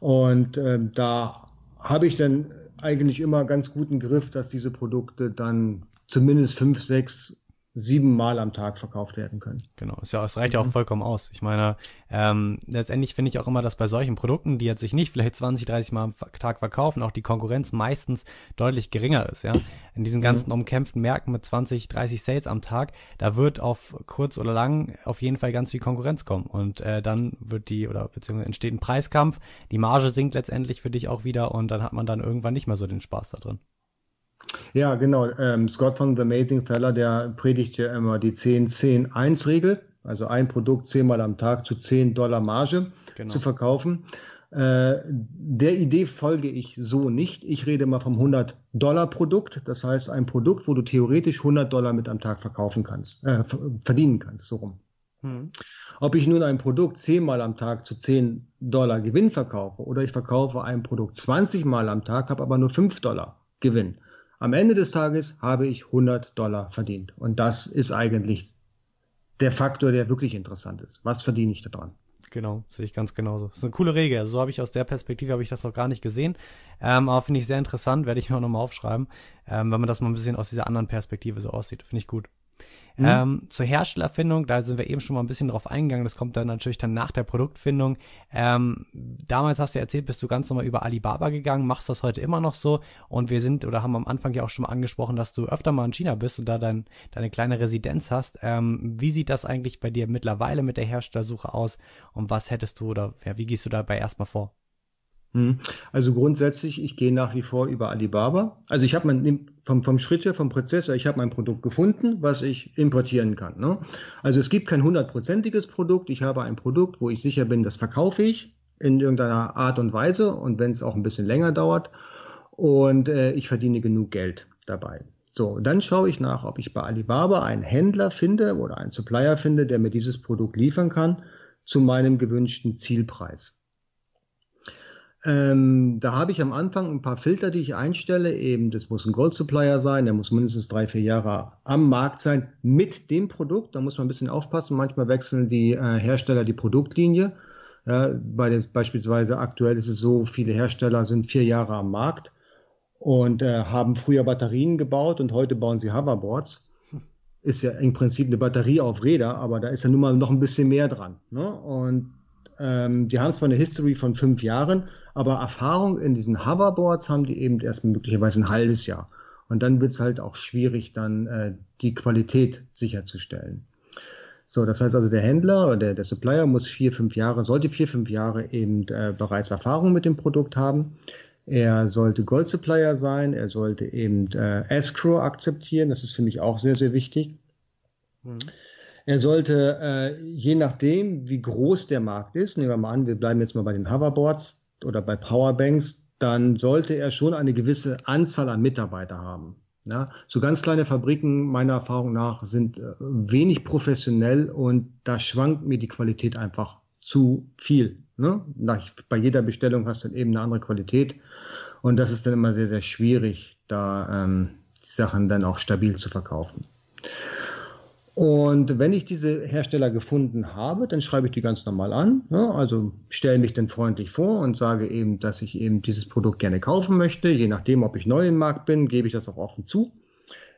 [0.00, 1.46] Und äh, da
[1.78, 2.46] habe ich dann
[2.78, 7.43] eigentlich immer ganz guten Griff, dass diese Produkte dann zumindest fünf, sechs
[7.76, 9.60] siebenmal am Tag verkauft werden können.
[9.74, 10.72] Genau, es reicht ja auch mhm.
[10.72, 11.28] vollkommen aus.
[11.32, 11.76] Ich meine,
[12.08, 15.34] ähm, letztendlich finde ich auch immer, dass bei solchen Produkten, die jetzt sich nicht vielleicht
[15.34, 19.54] 20, 30 Mal am Tag verkaufen, auch die Konkurrenz meistens deutlich geringer ist, ja.
[19.96, 20.22] In diesen mhm.
[20.22, 20.60] ganzen mhm.
[20.60, 25.20] umkämpften Märkten mit 20, 30 Sales am Tag, da wird auf kurz oder lang auf
[25.20, 26.46] jeden Fall ganz viel Konkurrenz kommen.
[26.46, 29.40] Und äh, dann wird die, oder beziehungsweise entsteht ein Preiskampf,
[29.72, 32.68] die Marge sinkt letztendlich für dich auch wieder und dann hat man dann irgendwann nicht
[32.68, 33.58] mehr so den Spaß da drin.
[34.74, 35.30] Ja, genau.
[35.38, 40.88] Ähm, Scott von The Amazing Seller, der predigt ja immer die 10-10-1-Regel, also ein Produkt
[40.88, 43.32] zehnmal am Tag zu 10 Dollar Marge genau.
[43.32, 44.04] zu verkaufen.
[44.50, 47.44] Äh, der Idee folge ich so nicht.
[47.44, 49.62] Ich rede mal vom 100 Dollar Produkt.
[49.64, 53.44] Das heißt, ein Produkt, wo du theoretisch 100 Dollar mit am Tag verkaufen kannst, äh,
[53.84, 54.80] verdienen kannst, so rum.
[55.22, 55.50] Hm.
[56.00, 60.10] Ob ich nun ein Produkt zehnmal am Tag zu 10 Dollar Gewinn verkaufe oder ich
[60.10, 63.98] verkaufe ein Produkt 20 Mal am Tag, habe aber nur 5 Dollar Gewinn.
[64.44, 67.14] Am Ende des Tages habe ich 100 Dollar verdient.
[67.16, 68.54] Und das ist eigentlich
[69.40, 71.00] der Faktor, der wirklich interessant ist.
[71.02, 71.92] Was verdiene ich daran?
[72.30, 73.48] Genau, sehe ich ganz genauso.
[73.48, 74.18] Das ist eine coole Regel.
[74.18, 76.36] Also so habe ich aus der Perspektive habe ich das noch gar nicht gesehen.
[76.78, 79.08] Ähm, aber finde ich sehr interessant, werde ich mir auch nochmal aufschreiben,
[79.46, 81.82] ähm, wenn man das mal ein bisschen aus dieser anderen Perspektive so aussieht.
[81.82, 82.28] Finde ich gut.
[82.96, 83.06] Mhm.
[83.08, 86.04] Ähm, zur Herstellerfindung, da sind wir eben schon mal ein bisschen drauf eingegangen.
[86.04, 87.98] Das kommt dann natürlich dann nach der Produktfindung.
[88.32, 92.20] Ähm, damals hast du erzählt, bist du ganz normal über Alibaba gegangen, machst das heute
[92.20, 92.80] immer noch so.
[93.08, 95.72] Und wir sind oder haben am Anfang ja auch schon mal angesprochen, dass du öfter
[95.72, 98.38] mal in China bist und da dein, deine kleine Residenz hast.
[98.42, 101.78] Ähm, wie sieht das eigentlich bei dir mittlerweile mit der Herstellersuche aus?
[102.12, 104.54] Und was hättest du oder ja, wie gehst du dabei erstmal vor?
[105.34, 105.58] Hm.
[105.92, 108.62] Also grundsätzlich, ich gehe nach wie vor über Alibaba.
[108.68, 112.18] Also ich habe mein vom, vom Schritt her, vom Prozessor, ich habe mein Produkt gefunden,
[112.20, 113.58] was ich importieren kann.
[113.58, 113.78] Ne?
[114.22, 116.10] Also es gibt kein hundertprozentiges Produkt.
[116.10, 119.92] Ich habe ein Produkt, wo ich sicher bin, das verkaufe ich in irgendeiner Art und
[119.92, 121.90] Weise und wenn es auch ein bisschen länger dauert
[122.50, 125.04] und äh, ich verdiene genug Geld dabei.
[125.26, 129.36] So, dann schaue ich nach, ob ich bei Alibaba einen Händler finde oder einen Supplier
[129.36, 131.22] finde, der mir dieses Produkt liefern kann
[131.64, 133.63] zu meinem gewünschten Zielpreis.
[135.26, 138.36] Ähm, da habe ich am Anfang ein paar Filter, die ich einstelle.
[138.36, 142.52] Eben, das muss ein Gold-Supplier sein, der muss mindestens drei, vier Jahre am Markt sein
[142.62, 143.74] mit dem Produkt.
[143.74, 144.76] Da muss man ein bisschen aufpassen.
[144.76, 147.32] Manchmal wechseln die äh, Hersteller die Produktlinie.
[147.86, 152.32] Ja, bei den, beispielsweise aktuell ist es so, viele Hersteller sind vier Jahre am Markt
[152.98, 156.70] und äh, haben früher Batterien gebaut und heute bauen sie Hoverboards.
[157.42, 160.30] Ist ja im Prinzip eine Batterie auf Räder, aber da ist ja nun mal noch
[160.30, 161.16] ein bisschen mehr dran.
[161.30, 161.46] Ne?
[161.46, 162.14] Und
[162.58, 167.24] ähm, die haben zwar eine History von fünf Jahren, aber Erfahrung in diesen Hoverboards haben
[167.24, 169.08] die eben erst möglicherweise ein halbes Jahr.
[169.48, 173.64] Und dann wird es halt auch schwierig, dann äh, die Qualität sicherzustellen.
[174.46, 177.70] So, das heißt also, der Händler oder der, der Supplier muss vier, fünf Jahre, sollte
[177.70, 180.96] vier, fünf Jahre eben äh, bereits Erfahrung mit dem Produkt haben.
[181.46, 186.40] Er sollte Gold Supplier sein, er sollte eben äh, Escrow akzeptieren, das ist für mich
[186.40, 187.36] auch sehr, sehr wichtig.
[188.22, 188.38] Mhm.
[189.06, 193.16] Er sollte, äh, je nachdem, wie groß der Markt ist, nehmen wir mal an, wir
[193.16, 197.98] bleiben jetzt mal bei den Hoverboards, oder bei Powerbanks, dann sollte er schon eine gewisse
[198.06, 199.56] Anzahl an Mitarbeiter haben.
[199.86, 205.66] Ja, so ganz kleine Fabriken, meiner Erfahrung nach, sind äh, wenig professionell und da schwankt
[205.66, 208.02] mir die Qualität einfach zu viel.
[208.16, 208.40] Ne?
[209.10, 211.16] Bei jeder Bestellung hast du dann eben eine andere Qualität
[211.82, 214.50] und das ist dann immer sehr, sehr schwierig, da ähm,
[214.86, 216.62] die Sachen dann auch stabil zu verkaufen.
[218.14, 222.22] Und wenn ich diese Hersteller gefunden habe, dann schreibe ich die ganz normal an.
[222.30, 226.38] Ja, also stelle mich dann freundlich vor und sage eben, dass ich eben dieses Produkt
[226.38, 227.28] gerne kaufen möchte.
[227.28, 229.90] Je nachdem, ob ich neu im Markt bin, gebe ich das auch offen zu.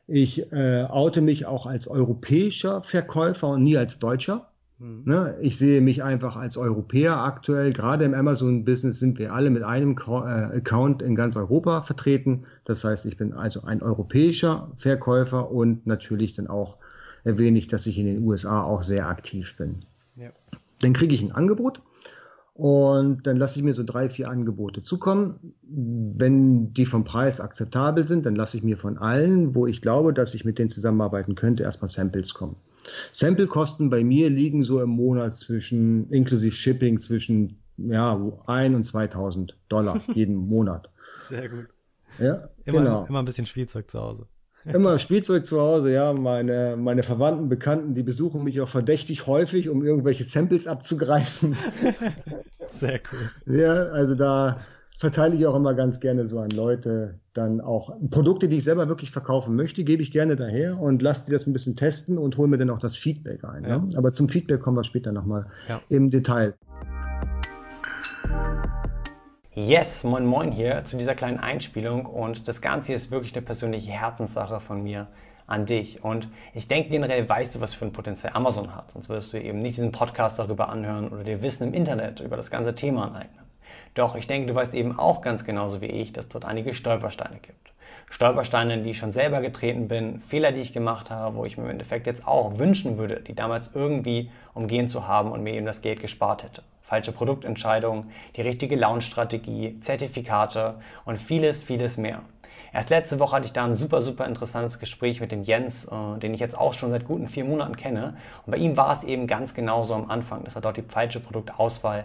[0.06, 4.50] Ich äh, oute mich auch als europäischer Verkäufer und nie als Deutscher.
[4.78, 5.02] Mhm.
[5.06, 7.72] Ne, ich sehe mich einfach als Europäer aktuell.
[7.72, 12.44] Gerade im Amazon-Business sind wir alle mit einem äh, Account in ganz Europa vertreten.
[12.66, 16.76] Das heißt, ich bin also ein europäischer Verkäufer und natürlich dann auch
[17.26, 19.80] erwähne ich, dass ich in den USA auch sehr aktiv bin.
[20.14, 20.30] Ja.
[20.80, 21.82] Dann kriege ich ein Angebot
[22.54, 25.54] und dann lasse ich mir so drei, vier Angebote zukommen.
[25.62, 30.14] Wenn die vom Preis akzeptabel sind, dann lasse ich mir von allen, wo ich glaube,
[30.14, 32.56] dass ich mit denen zusammenarbeiten könnte, erstmal Samples kommen.
[33.12, 39.58] Sample-Kosten bei mir liegen so im Monat zwischen, inklusive Shipping, zwischen ja, 1 und 2000
[39.68, 40.88] Dollar jeden Monat.
[41.18, 41.66] Sehr gut.
[42.20, 43.06] Ja, immer, genau.
[43.06, 44.28] immer ein bisschen Spielzeug zu Hause.
[44.72, 46.12] Immer Spielzeug zu Hause, ja.
[46.12, 51.56] Meine, meine Verwandten, Bekannten, die besuchen mich auch verdächtig häufig, um irgendwelche Samples abzugreifen.
[52.68, 53.54] Sehr cool.
[53.54, 54.58] Ja, also da
[54.98, 58.88] verteile ich auch immer ganz gerne so an Leute dann auch Produkte, die ich selber
[58.88, 62.36] wirklich verkaufen möchte, gebe ich gerne daher und lasse die das ein bisschen testen und
[62.36, 63.64] hole mir dann auch das Feedback ein.
[63.64, 63.68] Ja.
[63.68, 63.84] Ja?
[63.96, 65.80] Aber zum Feedback kommen wir später nochmal ja.
[65.90, 66.54] im Detail.
[69.58, 73.90] Yes, moin moin hier zu dieser kleinen Einspielung und das Ganze ist wirklich eine persönliche
[73.90, 75.06] Herzenssache von mir
[75.46, 79.08] an dich und ich denke generell weißt du, was für ein Potenzial Amazon hat, sonst
[79.08, 82.50] würdest du eben nicht diesen Podcast darüber anhören oder dir Wissen im Internet über das
[82.50, 83.46] ganze Thema aneignen.
[83.94, 87.38] Doch ich denke, du weißt eben auch ganz genauso wie ich, dass dort einige Stolpersteine
[87.38, 87.72] gibt.
[88.10, 91.56] Stolpersteine, in die ich schon selber getreten bin, Fehler, die ich gemacht habe, wo ich
[91.56, 95.54] mir im Endeffekt jetzt auch wünschen würde, die damals irgendwie umgehen zu haben und mir
[95.54, 102.22] eben das Geld gespart hätte falsche Produktentscheidungen, die richtige Launch-Strategie, Zertifikate und vieles, vieles mehr.
[102.72, 106.18] Erst letzte Woche hatte ich da ein super, super interessantes Gespräch mit dem Jens, äh,
[106.18, 108.16] den ich jetzt auch schon seit guten vier Monaten kenne.
[108.44, 111.20] Und bei ihm war es eben ganz genauso am Anfang, dass er dort die falsche
[111.20, 112.04] Produktauswahl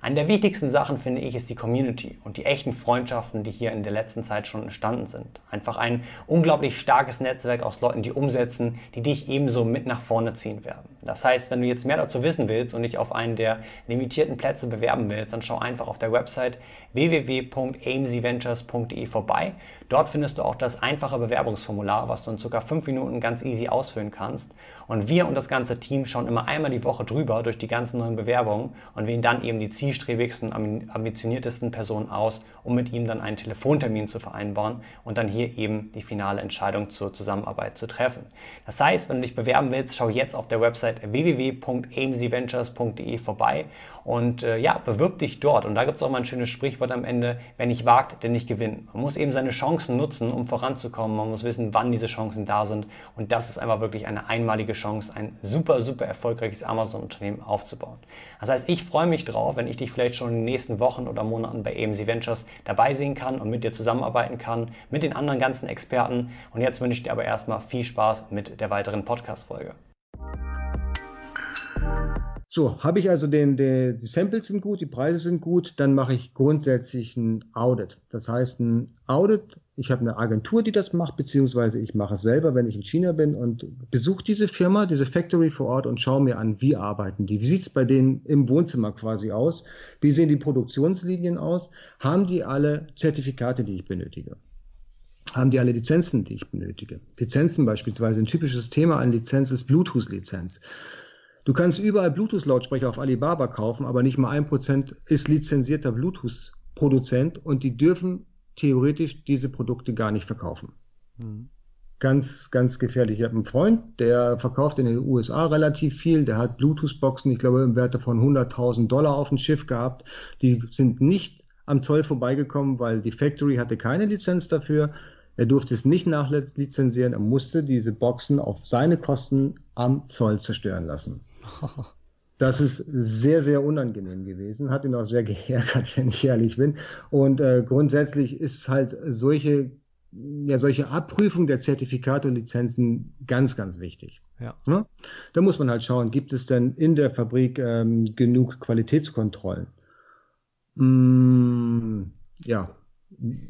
[0.00, 3.72] eine der wichtigsten Sachen, finde ich, ist die Community und die echten Freundschaften, die hier
[3.72, 5.40] in der letzten Zeit schon entstanden sind.
[5.50, 10.34] Einfach ein unglaublich starkes Netzwerk aus Leuten, die umsetzen, die dich ebenso mit nach vorne
[10.34, 10.88] ziehen werden.
[11.02, 13.58] Das heißt, wenn du jetzt mehr dazu wissen willst und dich auf einen der
[13.88, 16.58] limitierten Plätze bewerben willst, dann schau einfach auf der Website
[16.92, 19.54] www.amcventures.de vorbei.
[19.88, 22.60] Dort findest du auch das einfache Bewerbungsformular, was du in ca.
[22.60, 24.50] 5 Minuten ganz easy ausfüllen kannst.
[24.88, 27.98] Und wir und das ganze Team schauen immer einmal die Woche drüber durch die ganzen
[27.98, 33.20] neuen Bewerbungen und wählen dann eben die zielstrebigsten, ambitioniertesten Personen aus, um mit ihm dann
[33.20, 38.24] einen Telefontermin zu vereinbaren und dann hier eben die finale Entscheidung zur Zusammenarbeit zu treffen.
[38.64, 43.66] Das heißt, wenn du dich bewerben willst, schau jetzt auf der Website www.amcventures.de vorbei
[44.08, 45.66] und äh, ja, bewirb dich dort.
[45.66, 48.30] Und da gibt es auch mal ein schönes Sprichwort am Ende, wer nicht wagt, der
[48.30, 48.94] nicht gewinnt.
[48.94, 51.14] Man muss eben seine Chancen nutzen, um voranzukommen.
[51.14, 52.86] Man muss wissen, wann diese Chancen da sind.
[53.16, 57.98] Und das ist einfach wirklich eine einmalige Chance, ein super, super erfolgreiches Amazon-Unternehmen aufzubauen.
[58.40, 61.06] Das heißt, ich freue mich drauf, wenn ich dich vielleicht schon in den nächsten Wochen
[61.06, 65.12] oder Monaten bei AMC Ventures dabei sehen kann und mit dir zusammenarbeiten kann, mit den
[65.12, 66.30] anderen ganzen Experten.
[66.54, 69.74] Und jetzt wünsche ich dir aber erstmal viel Spaß mit der weiteren Podcast-Folge.
[72.50, 75.94] So, habe ich also den, den, die Samples sind gut, die Preise sind gut, dann
[75.94, 77.98] mache ich grundsätzlich ein Audit.
[78.08, 79.42] Das heißt, ein Audit,
[79.76, 82.82] ich habe eine Agentur, die das macht, beziehungsweise ich mache es selber, wenn ich in
[82.82, 86.74] China bin und besuche diese Firma, diese Factory vor Ort und schaue mir an, wie
[86.74, 89.64] arbeiten die, wie sieht es bei denen im Wohnzimmer quasi aus,
[90.00, 94.36] wie sehen die Produktionslinien aus, haben die alle Zertifikate, die ich benötige
[95.34, 97.00] haben die alle Lizenzen, die ich benötige.
[97.18, 100.62] Lizenzen beispielsweise, ein typisches Thema an Lizenz ist Bluetooth-Lizenz.
[101.48, 107.42] Du kannst überall Bluetooth-Lautsprecher auf Alibaba kaufen, aber nicht mal ein Prozent ist lizenzierter Bluetooth-Produzent
[107.42, 110.74] und die dürfen theoretisch diese Produkte gar nicht verkaufen.
[111.16, 111.48] Mhm.
[112.00, 113.20] Ganz, ganz gefährlich.
[113.20, 116.26] Ich habe einen Freund, der verkauft in den USA relativ viel.
[116.26, 120.04] Der hat Bluetooth-Boxen, ich glaube, im Werte von 100.000 Dollar auf dem Schiff gehabt.
[120.42, 124.92] Die sind nicht am Zoll vorbeigekommen, weil die Factory hatte keine Lizenz dafür.
[125.38, 127.14] Er durfte es nicht nachlizenzieren.
[127.14, 131.22] Er musste diese Boxen auf seine Kosten am Zoll zerstören lassen.
[132.38, 136.76] Das ist sehr, sehr unangenehm gewesen, hat ihn auch sehr geärgert, wenn ich ehrlich bin.
[137.10, 139.72] Und äh, grundsätzlich ist halt solche,
[140.12, 144.22] ja, solche Abprüfung der Zertifikate und Lizenzen ganz, ganz wichtig.
[144.38, 144.54] Ja.
[144.68, 144.86] ja.
[145.32, 149.66] Da muss man halt schauen, gibt es denn in der Fabrik ähm, genug Qualitätskontrollen?
[150.76, 152.02] Mm,
[152.44, 152.77] ja,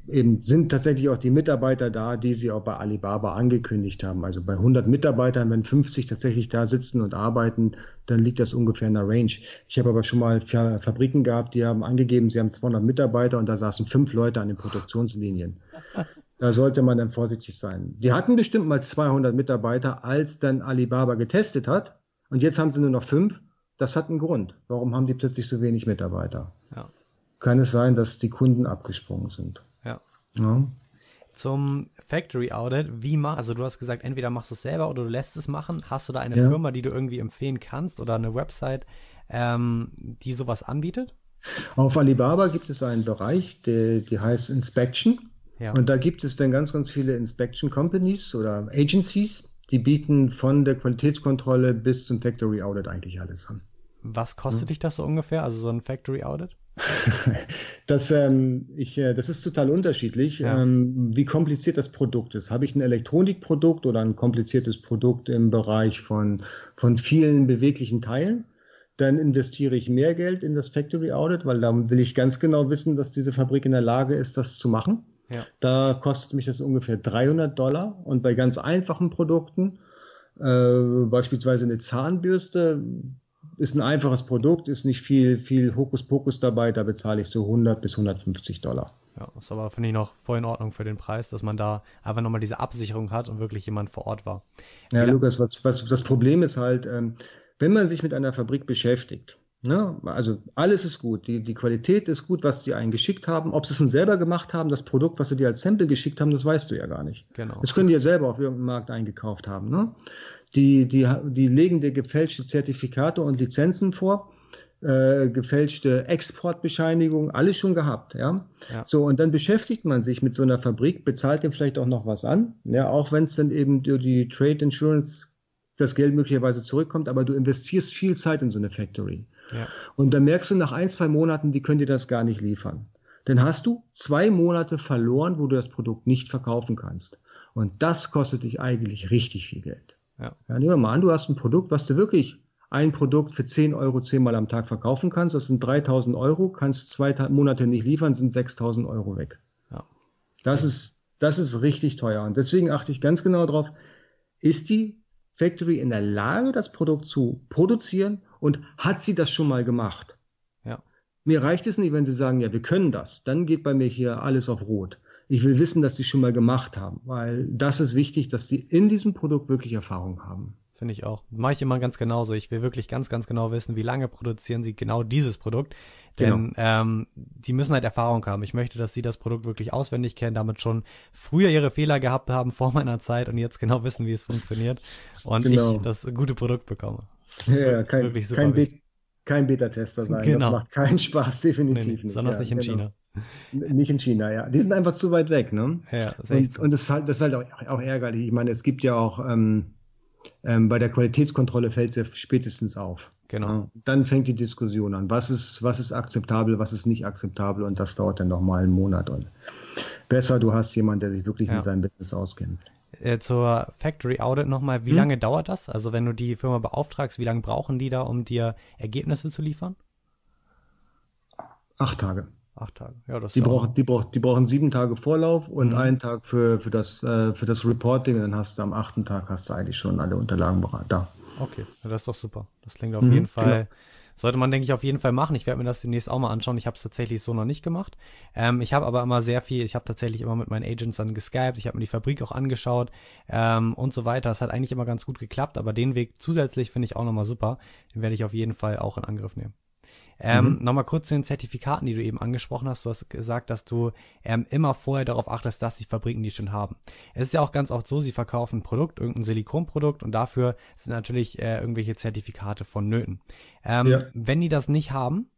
[0.07, 4.25] eben sind tatsächlich auch die Mitarbeiter da, die sie auch bei Alibaba angekündigt haben.
[4.25, 7.73] Also bei 100 Mitarbeitern, wenn 50 tatsächlich da sitzen und arbeiten,
[8.07, 9.33] dann liegt das ungefähr in der Range.
[9.68, 13.47] Ich habe aber schon mal Fabriken gehabt, die haben angegeben, sie haben 200 Mitarbeiter und
[13.47, 15.57] da saßen fünf Leute an den Produktionslinien.
[16.38, 17.97] Da sollte man dann vorsichtig sein.
[17.99, 21.99] Die hatten bestimmt mal 200 Mitarbeiter, als dann Alibaba getestet hat.
[22.31, 23.40] Und jetzt haben sie nur noch fünf.
[23.77, 24.55] Das hat einen Grund.
[24.68, 26.53] Warum haben die plötzlich so wenig Mitarbeiter?
[26.75, 26.90] Ja
[27.40, 29.62] kann es sein, dass die Kunden abgesprungen sind.
[29.85, 30.01] Ja.
[30.38, 30.64] ja.
[31.35, 35.05] Zum Factory Audit, wie mach, also du hast gesagt, entweder machst du es selber oder
[35.05, 35.85] du lässt es machen.
[35.88, 36.48] Hast du da eine ja.
[36.48, 38.87] Firma, die du irgendwie empfehlen kannst oder eine Website,
[39.29, 41.14] ähm, die sowas anbietet?
[41.77, 45.31] Auf Alibaba gibt es einen Bereich, der, die heißt Inspection.
[45.61, 45.72] Ja.
[45.72, 50.64] Und da gibt es dann ganz, ganz viele Inspection Companies oder Agencies, die bieten von
[50.64, 53.61] der Qualitätskontrolle bis zum Factory Audit eigentlich alles an.
[54.03, 54.66] Was kostet ja.
[54.66, 56.57] dich das so ungefähr, also so ein Factory Audit?
[57.86, 60.62] Das, ähm, ich, äh, das ist total unterschiedlich, ja.
[60.62, 62.50] ähm, wie kompliziert das Produkt ist.
[62.50, 66.42] Habe ich ein Elektronikprodukt oder ein kompliziertes Produkt im Bereich von,
[66.76, 68.44] von vielen beweglichen Teilen?
[68.98, 72.68] Dann investiere ich mehr Geld in das Factory Audit, weil da will ich ganz genau
[72.68, 75.00] wissen, dass diese Fabrik in der Lage ist, das zu machen.
[75.30, 75.46] Ja.
[75.60, 77.98] Da kostet mich das ungefähr 300 Dollar.
[78.04, 79.78] Und bei ganz einfachen Produkten,
[80.38, 82.84] äh, beispielsweise eine Zahnbürste,
[83.59, 87.81] ist ein einfaches Produkt, ist nicht viel, viel Hokuspokus dabei, da bezahle ich so 100
[87.81, 88.94] bis 150 Dollar.
[89.18, 91.83] Ja, ist aber, finde ich, noch voll in Ordnung für den Preis, dass man da
[92.03, 94.44] einfach nochmal diese Absicherung hat und wirklich jemand vor Ort war.
[94.92, 95.12] Ja, ja.
[95.12, 97.16] Lukas, was, was, das Problem ist halt, ähm,
[97.59, 100.01] wenn man sich mit einer Fabrik beschäftigt, Ne?
[100.05, 103.53] Also alles ist gut, die, die Qualität ist gut, was die einen geschickt haben.
[103.53, 106.21] Ob sie es nun selber gemacht haben, das Produkt, was sie dir als Sample geschickt
[106.21, 107.27] haben, das weißt du ja gar nicht.
[107.35, 107.59] Genau.
[107.61, 109.68] Das können die ja selber auf irgendeinem Markt eingekauft haben.
[109.68, 109.92] Ne?
[110.54, 114.32] Die, die, die legen dir gefälschte Zertifikate und Lizenzen vor,
[114.80, 118.46] äh, gefälschte Exportbescheinigungen, alles schon gehabt, ja?
[118.72, 118.84] ja.
[118.87, 122.06] So, und dann beschäftigt man sich mit so einer Fabrik, bezahlt dem vielleicht auch noch
[122.06, 125.26] was an, ja, auch wenn es dann eben durch die Trade Insurance
[125.76, 129.26] das Geld möglicherweise zurückkommt, aber du investierst viel Zeit in so eine Factory.
[129.52, 129.68] Ja.
[129.96, 132.87] Und dann merkst du nach ein, zwei Monaten, die können dir das gar nicht liefern.
[133.24, 137.18] Dann hast du zwei Monate verloren, wo du das Produkt nicht verkaufen kannst.
[137.54, 139.97] Und das kostet dich eigentlich richtig viel Geld.
[140.18, 140.37] Ja.
[140.48, 142.38] ja, nehmen wir mal an, du hast ein Produkt, was du wirklich
[142.70, 145.35] ein Produkt für 10 Euro zehnmal am Tag verkaufen kannst.
[145.35, 149.38] Das sind 3000 Euro, kannst zwei Monate nicht liefern, sind 6000 Euro weg.
[149.70, 149.85] Ja.
[150.42, 150.68] Das, ja.
[150.68, 152.24] Ist, das ist richtig teuer.
[152.24, 153.68] Und deswegen achte ich ganz genau darauf,
[154.40, 155.02] ist die
[155.38, 160.18] Factory in der Lage, das Produkt zu produzieren und hat sie das schon mal gemacht?
[160.64, 160.83] Ja.
[161.24, 163.24] Mir reicht es nicht, wenn sie sagen, ja, wir können das.
[163.24, 164.98] Dann geht bei mir hier alles auf Rot.
[165.28, 168.56] Ich will wissen, dass sie schon mal gemacht haben, weil das ist wichtig, dass sie
[168.56, 170.54] in diesem Produkt wirklich Erfahrung haben.
[170.78, 171.24] Finde ich auch.
[171.30, 172.34] Mache ich immer ganz genauso.
[172.34, 175.74] Ich will wirklich ganz, ganz genau wissen, wie lange produzieren sie genau dieses Produkt.
[176.20, 176.54] Denn genau.
[176.56, 178.44] ähm, die müssen halt Erfahrung haben.
[178.44, 182.30] Ich möchte, dass sie das Produkt wirklich auswendig kennen, damit schon früher ihre Fehler gehabt
[182.30, 184.80] haben vor meiner Zeit und jetzt genau wissen, wie es funktioniert.
[185.24, 185.74] Und genau.
[185.74, 187.00] ich das gute Produkt bekomme.
[187.46, 188.68] Das ja, kein, kein, Be
[189.24, 190.24] kein Beta-Tester sein.
[190.24, 190.38] Genau.
[190.38, 192.02] Das macht keinen Spaß, definitiv nee, nicht.
[192.04, 192.72] Besonders ja, nicht in genau.
[192.72, 192.92] China.
[193.52, 194.48] Nicht in China, ja.
[194.48, 195.81] Die sind einfach zu weit weg, ne?
[195.90, 196.62] Ja, das und, so.
[196.62, 198.26] und das ist halt, das ist halt auch, auch ärgerlich.
[198.26, 199.74] Ich meine, es gibt ja auch ähm,
[200.44, 203.12] ähm, bei der Qualitätskontrolle fällt es ja spätestens auf.
[203.28, 203.48] Genau.
[203.48, 205.11] Ja, dann fängt die Diskussion an.
[205.11, 207.64] Was ist, was ist akzeptabel, was ist nicht akzeptabel?
[207.64, 209.11] Und das dauert dann nochmal einen Monat.
[209.11, 209.31] Und
[210.09, 211.57] besser, du hast jemanden, der sich wirklich ja.
[211.57, 212.61] mit seinem Business auskennt.
[213.00, 214.96] äh, zur Factory Audit nochmal, wie hm?
[214.96, 215.68] lange dauert das?
[215.68, 219.42] Also wenn du die Firma beauftragst, wie lange brauchen die da, um dir Ergebnisse zu
[219.42, 219.76] liefern?
[221.78, 222.28] Acht Tage.
[222.61, 222.94] Acht Tage.
[223.07, 225.77] Ja, das die, brauchen, die, brauch, die brauchen sieben Tage Vorlauf und mhm.
[225.77, 228.16] einen Tag für, für, das, äh, für das Reporting.
[228.16, 231.09] Und dann hast du am achten Tag hast du eigentlich schon alle Unterlagen da.
[231.40, 232.47] Okay, ja, das ist doch super.
[232.62, 233.64] Das klingt auf mhm, jeden Fall.
[233.64, 233.77] Genau.
[234.16, 235.37] Sollte man, denke ich, auf jeden Fall machen.
[235.37, 236.59] Ich werde mir das demnächst auch mal anschauen.
[236.59, 237.97] Ich habe es tatsächlich so noch nicht gemacht.
[238.35, 241.14] Ähm, ich habe aber immer sehr viel, ich habe tatsächlich immer mit meinen Agents dann
[241.14, 242.90] geskypt, ich habe mir die Fabrik auch angeschaut
[243.29, 244.33] ähm, und so weiter.
[244.33, 247.27] Es hat eigentlich immer ganz gut geklappt, aber den Weg zusätzlich finde ich auch nochmal
[247.27, 247.59] super.
[247.94, 249.55] Den werde ich auf jeden Fall auch in Angriff nehmen.
[250.20, 250.64] Ähm, mhm.
[250.64, 252.85] Nochmal kurz zu den Zertifikaten, die du eben angesprochen hast.
[252.85, 253.92] Du hast gesagt, dass du
[254.24, 256.76] ähm, immer vorher darauf achtest, dass die Fabriken die schon haben.
[257.14, 260.57] Es ist ja auch ganz oft so, sie verkaufen ein Produkt, irgendein Silikonprodukt und dafür
[260.74, 263.20] sind natürlich äh, irgendwelche Zertifikate vonnöten.
[263.64, 264.02] Ähm, ja.
[264.12, 265.31] Wenn die das nicht haben,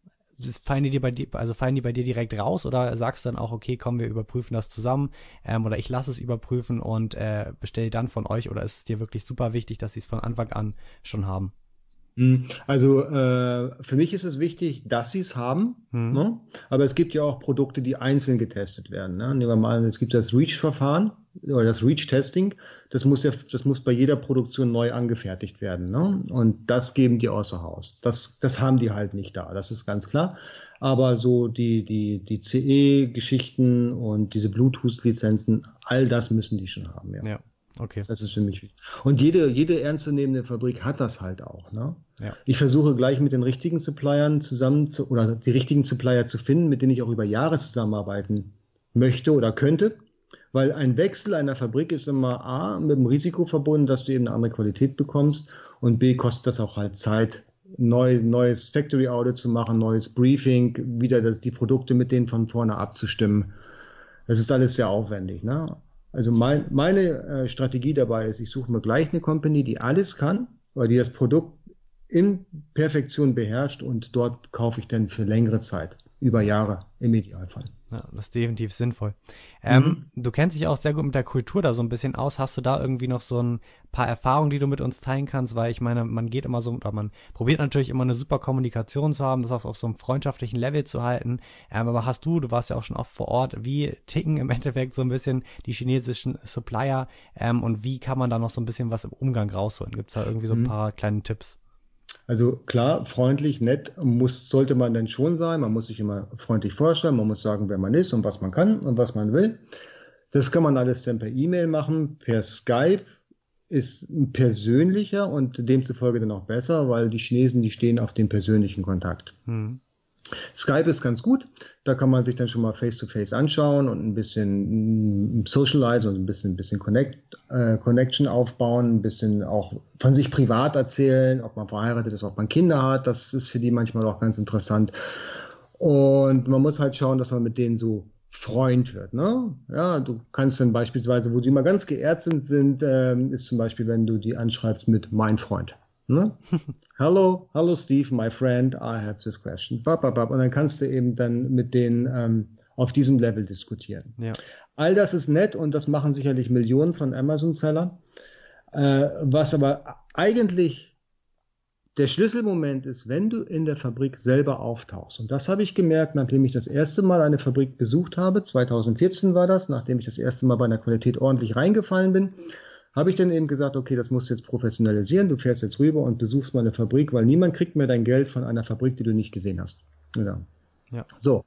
[0.62, 3.28] fallen die dir bei dir, also fallen die bei dir direkt raus oder sagst du
[3.28, 5.10] dann auch, okay, komm, wir überprüfen das zusammen
[5.44, 8.84] ähm, oder ich lasse es überprüfen und äh, bestelle dann von euch oder ist es
[8.84, 11.52] dir wirklich super wichtig, dass sie es von Anfang an schon haben?
[12.16, 16.12] Hm, also äh, für mich ist es wichtig, dass sie es haben, mhm.
[16.12, 16.40] ne?
[16.68, 19.16] aber es gibt ja auch Produkte, die einzeln getestet werden.
[19.16, 19.34] Ne?
[19.34, 22.54] Nehmen wir mal an, es gibt das REACH-Verfahren oder das REACH-Testing,
[22.90, 25.86] das muss ja, das muss bei jeder Produktion neu angefertigt werden.
[25.86, 26.24] Ne?
[26.30, 28.00] Und das geben die außer Haus.
[28.02, 30.36] Das, das haben die halt nicht da, das ist ganz klar.
[30.80, 37.14] Aber so die, die, die CE-Geschichten und diese Bluetooth-Lizenzen, all das müssen die schon haben,
[37.14, 37.24] ja.
[37.24, 37.40] ja.
[37.78, 38.02] Okay.
[38.06, 38.82] Das ist für mich wichtig.
[39.04, 41.72] Und jede, jede ernstzunehmende Fabrik hat das halt auch.
[41.72, 41.94] Ne?
[42.20, 42.36] Ja.
[42.44, 46.68] Ich versuche gleich mit den richtigen Suppliern zusammen zu, oder die richtigen Supplier zu finden,
[46.68, 48.52] mit denen ich auch über Jahre zusammenarbeiten
[48.92, 49.96] möchte oder könnte.
[50.52, 54.26] Weil ein Wechsel einer Fabrik ist immer A, mit dem Risiko verbunden, dass du eben
[54.26, 55.48] eine andere Qualität bekommst
[55.80, 57.44] und B, kostet das auch halt Zeit,
[57.78, 62.48] neu, neues Factory Audit zu machen, neues Briefing, wieder das, die Produkte mit denen von
[62.48, 63.52] vorne abzustimmen.
[64.26, 65.42] Das ist alles sehr aufwendig.
[65.42, 65.76] Ne?
[66.12, 70.16] Also mein, meine äh, Strategie dabei ist, ich suche mir gleich eine Company, die alles
[70.16, 71.56] kann, weil die das Produkt
[72.08, 72.44] in
[72.74, 77.64] Perfektion beherrscht und dort kaufe ich dann für längere Zeit, über Jahre im Idealfall.
[77.90, 79.14] Ja, das ist definitiv sinnvoll.
[79.62, 80.22] Ähm, mhm.
[80.22, 82.38] Du kennst dich auch sehr gut mit der Kultur da so ein bisschen aus.
[82.38, 85.56] Hast du da irgendwie noch so ein paar Erfahrungen, die du mit uns teilen kannst?
[85.56, 89.12] Weil ich meine, man geht immer so, oder man probiert natürlich immer eine super Kommunikation
[89.12, 91.40] zu haben, das auf, auf so einem freundschaftlichen Level zu halten.
[91.70, 94.50] Ähm, aber hast du, du warst ja auch schon oft vor Ort, wie ticken im
[94.50, 98.60] Endeffekt so ein bisschen die chinesischen Supplier ähm, und wie kann man da noch so
[98.60, 99.94] ein bisschen was im Umgang rausholen?
[99.94, 100.66] Gibt es da irgendwie so ein mhm.
[100.66, 101.58] paar kleine Tipps?
[102.30, 105.62] Also klar, freundlich, nett muss, sollte man denn schon sein.
[105.62, 107.16] Man muss sich immer freundlich vorstellen.
[107.16, 109.58] Man muss sagen, wer man ist und was man kann und was man will.
[110.30, 112.18] Das kann man alles dann per E-Mail machen.
[112.20, 113.00] Per Skype
[113.68, 118.84] ist persönlicher und demzufolge dann auch besser, weil die Chinesen, die stehen auf den persönlichen
[118.84, 119.34] Kontakt.
[119.46, 119.80] Mhm.
[120.54, 121.46] Skype ist ganz gut.
[121.84, 126.08] Da kann man sich dann schon mal face-to-face -face anschauen und ein bisschen mm, socialize
[126.08, 130.76] und ein bisschen, ein bisschen Connect, äh, Connection aufbauen, ein bisschen auch von sich privat
[130.76, 133.06] erzählen, ob man verheiratet ist, ob man Kinder hat.
[133.06, 134.92] Das ist für die manchmal auch ganz interessant.
[135.78, 139.12] Und man muss halt schauen, dass man mit denen so Freund wird.
[139.12, 139.54] Ne?
[139.68, 143.58] Ja, du kannst dann beispielsweise, wo die immer ganz geehrt sind, sind ähm, ist zum
[143.58, 145.76] Beispiel, wenn du die anschreibst mit mein Freund.
[146.10, 146.36] Ne?
[146.98, 149.80] Hello, hello Steve, my friend, I have this question.
[149.84, 154.12] Und dann kannst du eben dann mit denen ähm, auf diesem Level diskutieren.
[154.18, 154.32] Ja.
[154.74, 157.98] All das ist nett und das machen sicherlich Millionen von Amazon-Sellern.
[158.72, 160.98] Äh, was aber eigentlich
[161.96, 165.20] der Schlüsselmoment ist, wenn du in der Fabrik selber auftauchst.
[165.20, 168.42] Und das habe ich gemerkt, nachdem ich das erste Mal eine Fabrik besucht habe.
[168.42, 172.34] 2014 war das, nachdem ich das erste Mal bei einer Qualität ordentlich reingefallen bin
[172.92, 176.02] habe ich dann eben gesagt, okay, das musst du jetzt professionalisieren, du fährst jetzt rüber
[176.02, 179.04] und besuchst mal eine Fabrik, weil niemand kriegt mehr dein Geld von einer Fabrik, die
[179.04, 179.80] du nicht gesehen hast.
[180.16, 180.40] Ja.
[180.90, 181.06] ja.
[181.18, 181.44] So.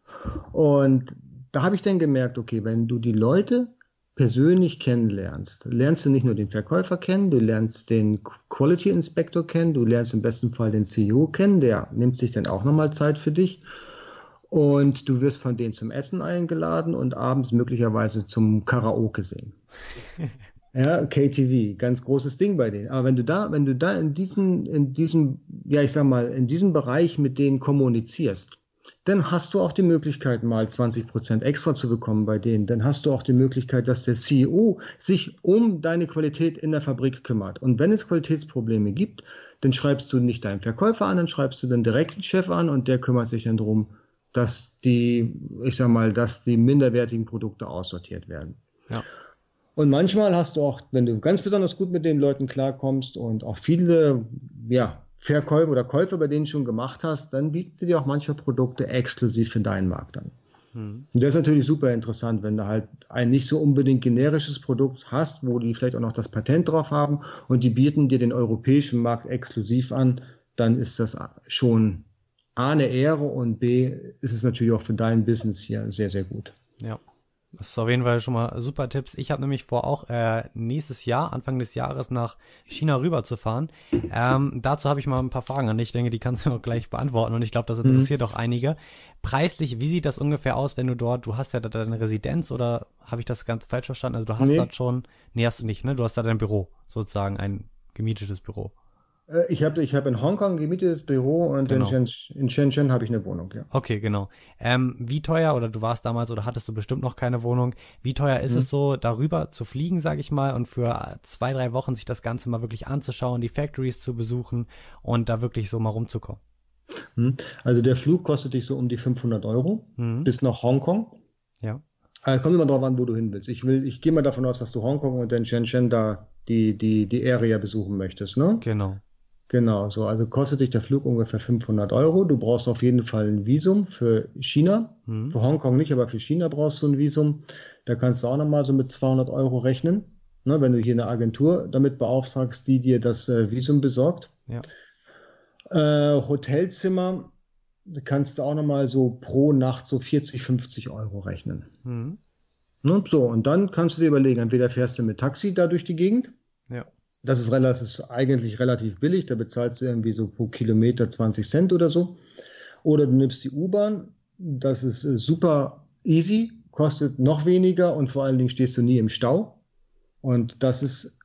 [0.54, 1.16] Und
[1.52, 3.68] da habe ich dann gemerkt, okay, wenn du die Leute
[4.16, 9.74] persönlich kennenlernst, lernst du nicht nur den Verkäufer kennen, du lernst den Quality Inspector kennen,
[9.74, 13.18] du lernst im besten Fall den CEO kennen, der nimmt sich dann auch nochmal Zeit
[13.18, 13.62] für dich.
[14.50, 19.54] Und du wirst von denen zum Essen eingeladen und abends möglicherweise zum Karaoke sehen.
[20.74, 22.90] Ja, KTV, ganz großes Ding bei denen.
[22.90, 26.32] Aber wenn du da, wenn du da in diesem, in diesem, ja, ich sag mal,
[26.32, 28.58] in diesem Bereich mit denen kommunizierst,
[29.06, 32.66] dann hast du auch die Möglichkeit, mal 20 Prozent extra zu bekommen bei denen.
[32.66, 36.82] Dann hast du auch die Möglichkeit, dass der CEO sich um deine Qualität in der
[36.82, 37.62] Fabrik kümmert.
[37.62, 39.24] Und wenn es Qualitätsprobleme gibt,
[39.62, 42.88] dann schreibst du nicht deinen Verkäufer an, dann schreibst du den direkten Chef an und
[42.88, 43.90] der kümmert sich dann darum,
[44.32, 48.56] dass die, ich sag mal, dass die minderwertigen Produkte aussortiert werden.
[48.90, 49.04] Ja.
[49.76, 53.44] Und manchmal hast du auch, wenn du ganz besonders gut mit den Leuten klarkommst und
[53.44, 54.26] auch viele
[54.70, 58.34] ja, Verkäufe oder Käufe bei denen schon gemacht hast, dann bieten sie dir auch manche
[58.34, 60.32] Produkte exklusiv für deinen Markt an.
[60.74, 61.08] Hm.
[61.12, 65.06] Und das ist natürlich super interessant, wenn du halt ein nicht so unbedingt generisches Produkt
[65.12, 68.34] hast, wo die vielleicht auch noch das Patent drauf haben und die bieten dir den
[68.34, 70.22] europäischen Markt exklusiv an,
[70.56, 71.18] dann ist das
[71.48, 72.04] schon
[72.56, 76.24] A eine Ehre und B ist es natürlich auch für dein Business hier sehr, sehr
[76.24, 76.54] gut.
[76.82, 77.00] Ja.
[77.58, 79.14] Das ist auf jeden Fall schon mal super Tipps.
[79.14, 83.38] Ich habe nämlich vor, auch äh, nächstes Jahr, Anfang des Jahres, nach China rüber zu
[83.38, 83.70] fahren.
[84.12, 85.90] Ähm, dazu habe ich mal ein paar Fragen an dich.
[85.90, 87.92] Ich denke, die kannst du auch gleich beantworten und ich glaube, das mhm.
[87.92, 88.28] interessiert mhm.
[88.28, 88.76] auch einige.
[89.22, 92.52] Preislich, wie sieht das ungefähr aus, wenn du dort, du hast ja da deine Residenz
[92.52, 94.16] oder habe ich das ganz falsch verstanden?
[94.16, 94.58] Also du hast nee.
[94.58, 95.96] dort schon, nee, hast du nicht, ne?
[95.96, 98.72] Du hast da dein Büro, sozusagen ein gemietetes Büro.
[99.28, 101.86] Äh, ich habe ich hab in Hongkong gemietetes Büro und genau.
[101.86, 103.66] in, Shenzhen, in Shenzhen habe ich eine Wohnung, ja.
[103.70, 104.30] Okay, genau.
[104.60, 108.14] Ähm, wie teuer, oder du warst damals oder hattest du bestimmt noch keine Wohnung, wie
[108.14, 108.60] teuer ist mhm.
[108.60, 112.22] es so, darüber zu fliegen, sage ich mal, und für zwei, drei Wochen sich das
[112.22, 114.68] Ganze mal wirklich anzuschauen, die Factories zu besuchen
[115.02, 116.42] und da wirklich so mal rumzukommen?
[117.16, 117.38] Mhm.
[117.64, 120.24] Also der Flug kostet dich so um die 500 Euro mhm.
[120.24, 121.08] bis nach Hongkong.
[121.62, 121.82] Ja.
[122.22, 123.50] Also kommt immer drauf an, wo du hin willst.
[123.50, 126.78] Ich will, ich gehe mal davon aus, dass du Hongkong und dann Shenzhen da die,
[126.78, 128.58] die, die Area besuchen möchtest, ne?
[128.62, 128.98] Genau.
[129.54, 130.08] Genau, so.
[130.08, 132.26] Also kostet dich der Flug ungefähr 500 Euro.
[132.26, 134.98] Du brauchst auf jeden Fall ein Visum für China.
[135.06, 135.30] Mhm.
[135.30, 137.42] Für Hongkong nicht, aber für China brauchst du ein Visum.
[137.86, 140.06] Da kannst du auch nochmal so mit 200 Euro rechnen.
[140.44, 144.32] Ne, wenn du hier eine Agentur damit beauftragst, die dir das äh, Visum besorgt.
[144.48, 144.64] Ja.
[145.70, 147.32] Äh, Hotelzimmer
[148.06, 151.66] kannst du auch nochmal so pro Nacht so 40, 50 Euro rechnen.
[151.84, 152.18] Mhm.
[152.82, 155.84] Ne, so, und dann kannst du dir überlegen, entweder fährst du mit Taxi da durch
[155.84, 156.32] die Gegend.
[157.24, 161.74] Das ist, relativ, eigentlich relativ billig, da bezahlst du irgendwie so pro Kilometer 20 Cent
[161.74, 162.18] oder so.
[162.84, 168.26] Oder du nimmst die U-Bahn, das ist äh, super easy, kostet noch weniger und vor
[168.26, 169.58] allen Dingen stehst du nie im Stau.
[170.22, 171.20] Und das ist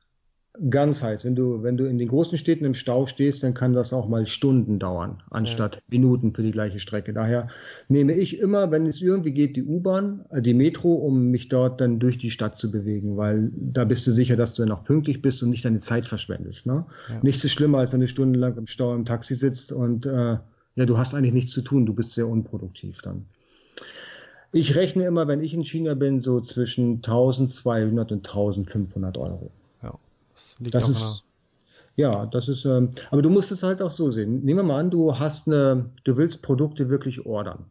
[0.69, 1.23] ganz heiß.
[1.25, 4.07] Wenn du, wenn du in den großen Städten im Stau stehst, dann kann das auch
[4.07, 5.81] mal Stunden dauern, anstatt ja.
[5.87, 7.13] Minuten für die gleiche Strecke.
[7.13, 7.47] Daher
[7.87, 11.79] nehme ich immer, wenn es irgendwie geht, die U-Bahn, äh, die Metro, um mich dort
[11.79, 14.83] dann durch die Stadt zu bewegen, weil da bist du sicher, dass du dann auch
[14.83, 16.65] pünktlich bist und nicht deine Zeit verschwendest.
[16.65, 16.85] Ne?
[17.09, 17.19] Ja.
[17.21, 20.37] Nichts ist schlimmer, als wenn du stundenlang im Stau im Taxi sitzt und äh,
[20.75, 23.25] ja, du hast eigentlich nichts zu tun, du bist sehr unproduktiv dann.
[24.51, 29.51] Ich rechne immer, wenn ich in China bin, so zwischen 1200 und 1500 Euro.
[30.39, 31.25] Das liegt das ist,
[31.95, 34.43] ja, das ist, ähm, aber du musst es halt auch so sehen.
[34.43, 37.65] Nehmen wir mal an, du hast eine, du willst Produkte wirklich ordern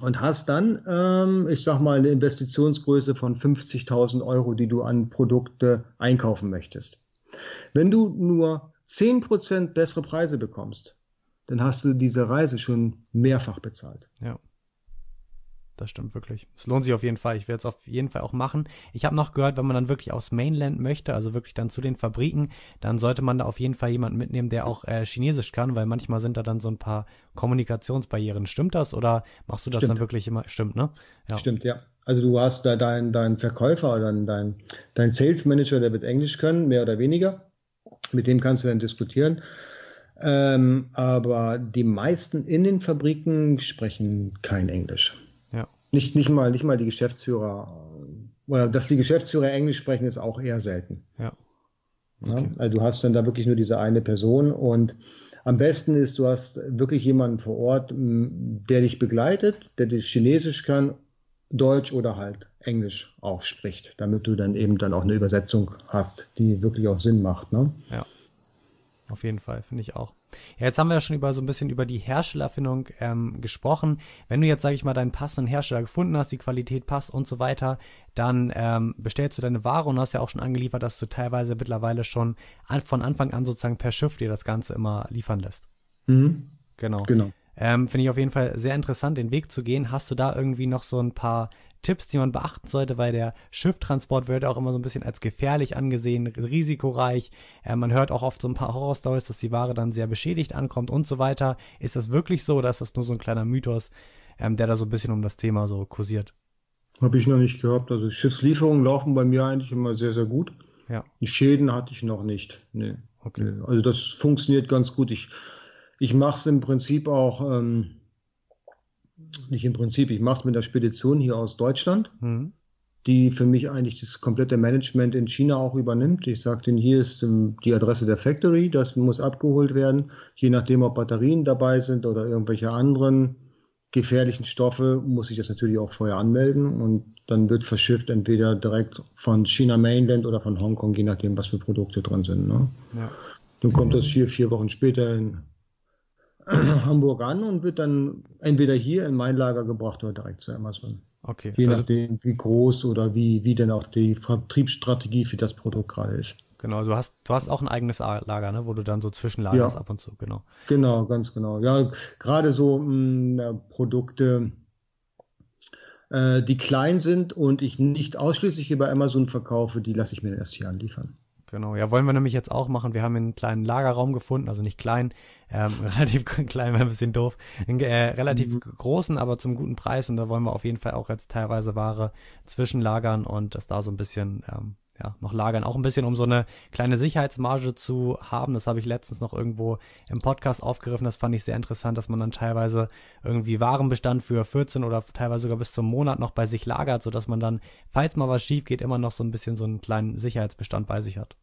[0.00, 5.10] und hast dann, ähm, ich sag mal, eine Investitionsgröße von 50.000 Euro, die du an
[5.10, 7.02] Produkte einkaufen möchtest.
[7.72, 10.96] Wenn du nur 10% bessere Preise bekommst,
[11.46, 14.08] dann hast du diese Reise schon mehrfach bezahlt.
[14.20, 14.38] Ja
[15.76, 16.46] das stimmt wirklich.
[16.56, 17.36] Es lohnt sich auf jeden Fall.
[17.36, 18.68] Ich werde es auf jeden Fall auch machen.
[18.92, 21.80] Ich habe noch gehört, wenn man dann wirklich aus Mainland möchte, also wirklich dann zu
[21.80, 22.50] den Fabriken,
[22.80, 25.86] dann sollte man da auf jeden Fall jemanden mitnehmen, der auch äh, Chinesisch kann, weil
[25.86, 28.46] manchmal sind da dann so ein paar Kommunikationsbarrieren.
[28.46, 29.90] Stimmt das oder machst du das Stimmt.
[29.90, 30.44] dann wirklich immer?
[30.46, 30.90] Stimmt, ne?
[31.28, 31.38] Ja.
[31.38, 31.80] Stimmt, ja.
[32.04, 34.56] Also du hast da deinen dein Verkäufer oder dein,
[34.94, 37.46] dein Sales Manager, der wird Englisch können, mehr oder weniger.
[38.12, 39.40] Mit dem kannst du dann diskutieren.
[40.20, 45.23] Ähm, aber die meisten in den Fabriken sprechen kein Englisch.
[45.94, 47.88] Nicht, nicht, mal, nicht mal die Geschäftsführer,
[48.46, 51.02] oder dass die Geschäftsführer Englisch sprechen, ist auch eher selten.
[51.18, 51.32] Ja.
[52.20, 52.42] Okay.
[52.42, 52.60] ja.
[52.60, 54.96] Also du hast dann da wirklich nur diese eine Person und
[55.44, 60.64] am besten ist, du hast wirklich jemanden vor Ort, der dich begleitet, der dich Chinesisch
[60.64, 60.94] kann,
[61.50, 66.32] Deutsch oder halt Englisch auch spricht, damit du dann eben dann auch eine Übersetzung hast,
[66.38, 67.52] die wirklich auch Sinn macht.
[67.52, 67.72] Ne?
[67.90, 68.06] Ja.
[69.08, 70.14] Auf jeden Fall, finde ich auch.
[70.58, 74.00] Ja, jetzt haben wir ja schon über so ein bisschen über die Herstellerfindung ähm, gesprochen.
[74.28, 77.26] Wenn du jetzt, sage ich mal, deinen passenden Hersteller gefunden hast, die Qualität passt und
[77.26, 77.78] so weiter,
[78.14, 81.54] dann ähm, bestellst du deine Ware und hast ja auch schon angeliefert, dass du teilweise
[81.54, 85.68] mittlerweile schon an, von Anfang an sozusagen per Schiff dir das Ganze immer liefern lässt.
[86.06, 86.50] Mhm.
[86.76, 87.02] Genau.
[87.04, 87.32] Genau.
[87.56, 89.90] Ähm, Finde ich auf jeden Fall sehr interessant, den Weg zu gehen.
[89.90, 91.50] Hast du da irgendwie noch so ein paar
[91.84, 95.20] Tipps, die man beachten sollte, weil der Schifftransport wird auch immer so ein bisschen als
[95.20, 97.30] gefährlich angesehen, risikoreich.
[97.62, 100.54] Äh, man hört auch oft so ein paar Horrorstories, dass die Ware dann sehr beschädigt
[100.54, 101.56] ankommt und so weiter.
[101.78, 103.90] Ist das wirklich so oder ist das nur so ein kleiner Mythos,
[104.38, 106.34] ähm, der da so ein bisschen um das Thema so kursiert?
[107.00, 107.92] Habe ich noch nicht gehabt.
[107.92, 110.52] Also Schiffslieferungen laufen bei mir eigentlich immer sehr, sehr gut.
[110.88, 111.04] Ja.
[111.22, 112.60] Schäden hatte ich noch nicht.
[112.72, 112.94] Nee.
[113.20, 113.54] Okay.
[113.66, 115.10] Also das funktioniert ganz gut.
[115.10, 115.28] Ich,
[115.98, 117.40] ich mache es im Prinzip auch.
[117.40, 118.00] Ähm,
[119.48, 122.52] nicht im Prinzip, ich mache es mit der Spedition hier aus Deutschland, mhm.
[123.06, 126.26] die für mich eigentlich das komplette Management in China auch übernimmt.
[126.26, 130.10] Ich sage denen, hier ist um, die Adresse der Factory, das muss abgeholt werden.
[130.34, 133.36] Je nachdem, ob Batterien dabei sind oder irgendwelche anderen
[133.92, 139.00] gefährlichen Stoffe, muss ich das natürlich auch vorher anmelden und dann wird verschifft entweder direkt
[139.14, 142.48] von China Mainland oder von Hongkong, je nachdem, was für Produkte drin sind.
[142.48, 142.68] Ne?
[142.96, 143.10] Ja.
[143.60, 145.38] Dann kommt das hier vier Wochen später in
[146.84, 151.02] Hamburg an und wird dann entweder hier in mein Lager gebracht oder direkt zu Amazon.
[151.22, 151.54] Okay.
[151.56, 155.88] Je also, nachdem, wie groß oder wie, wie denn auch die Vertriebsstrategie für das Produkt
[155.88, 156.36] gerade ist.
[156.58, 159.76] genau, du hast, du hast auch ein eigenes Lager, ne, wo du dann so zwischenlagerst
[159.76, 159.80] Ja.
[159.80, 160.44] ab und zu, genau.
[160.66, 161.60] Genau, ganz genau.
[161.60, 164.52] Ja, gerade so mh, Produkte,
[166.10, 170.36] äh, die klein sind und ich nicht ausschließlich bei Amazon verkaufe, die lasse ich mir
[170.36, 171.14] erst hier anliefern.
[171.54, 172.94] Genau, ja, wollen wir nämlich jetzt auch machen.
[172.94, 175.14] Wir haben einen kleinen Lagerraum gefunden, also nicht klein,
[175.52, 177.36] ähm, relativ klein, wäre ein bisschen doof,
[177.68, 178.60] einen äh, relativ Mhm.
[178.76, 181.76] großen, aber zum guten Preis und da wollen wir auf jeden Fall auch jetzt teilweise
[181.76, 182.10] Ware
[182.44, 186.16] zwischenlagern und das da so ein bisschen, ähm, ja, noch lagern, auch ein bisschen, um
[186.16, 188.54] so eine kleine Sicherheitsmarge zu haben.
[188.54, 189.78] Das habe ich letztens noch irgendwo
[190.08, 191.04] im Podcast aufgegriffen.
[191.04, 192.88] Das fand ich sehr interessant, dass man dann teilweise
[193.24, 197.10] irgendwie Warenbestand für 14 oder teilweise sogar bis zum Monat noch bei sich lagert, so
[197.10, 199.80] dass man dann, falls mal was schief geht, immer noch so ein bisschen so einen
[199.80, 201.36] kleinen Sicherheitsbestand bei sich hat.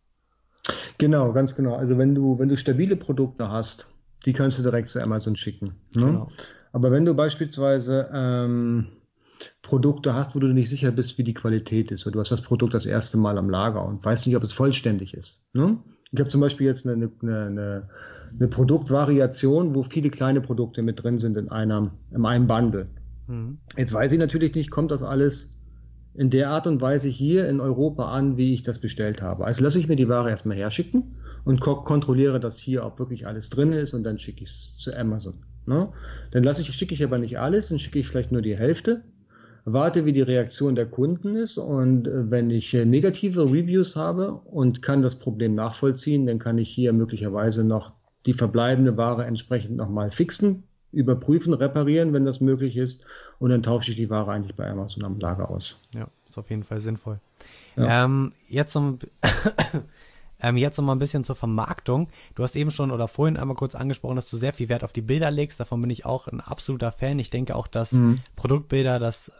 [0.97, 1.75] Genau, ganz genau.
[1.75, 3.87] Also wenn du, wenn du stabile Produkte hast,
[4.25, 5.75] die kannst du direkt zu Amazon schicken.
[5.95, 6.05] Ne?
[6.05, 6.27] Genau.
[6.71, 8.87] Aber wenn du beispielsweise ähm,
[9.61, 12.41] Produkte hast, wo du nicht sicher bist, wie die Qualität ist, oder du hast das
[12.41, 15.45] Produkt das erste Mal am Lager und weißt nicht, ob es vollständig ist.
[15.53, 15.79] Ne?
[16.11, 17.89] Ich habe zum Beispiel jetzt eine, eine, eine,
[18.37, 22.87] eine Produktvariation, wo viele kleine Produkte mit drin sind in einem, in einem Bundle.
[23.27, 23.57] Mhm.
[23.77, 25.60] Jetzt weiß ich natürlich nicht, kommt das alles
[26.13, 29.45] in der Art und Weise hier in Europa an, wie ich das bestellt habe.
[29.45, 33.27] Also lasse ich mir die Ware erstmal herschicken und ko kontrolliere, dass hier auch wirklich
[33.27, 35.35] alles drin ist und dann schicke ich es zu Amazon.
[35.65, 35.87] Ne?
[36.31, 39.03] Dann lasse ich, schicke ich aber nicht alles, dann schicke ich vielleicht nur die Hälfte,
[39.65, 44.33] warte, wie die Reaktion der Kunden ist und äh, wenn ich äh, negative Reviews habe
[44.33, 47.93] und kann das Problem nachvollziehen, dann kann ich hier möglicherweise noch
[48.25, 53.05] die verbleibende Ware entsprechend nochmal fixen, überprüfen, reparieren, wenn das möglich ist
[53.39, 55.79] und dann tausche ich die Ware eigentlich bei Amazon am Lager aus.
[55.95, 57.19] Ja, ist auf jeden Fall sinnvoll.
[57.75, 58.05] Ja.
[58.05, 58.99] Ähm, jetzt um,
[60.41, 62.09] ähm, jetzt noch mal ein bisschen zur Vermarktung.
[62.35, 64.93] Du hast eben schon oder vorhin einmal kurz angesprochen, dass du sehr viel Wert auf
[64.93, 65.59] die Bilder legst.
[65.59, 67.19] Davon bin ich auch ein absoluter Fan.
[67.19, 68.15] Ich denke auch, dass Mhm.
[68.35, 69.31] Produktbilder das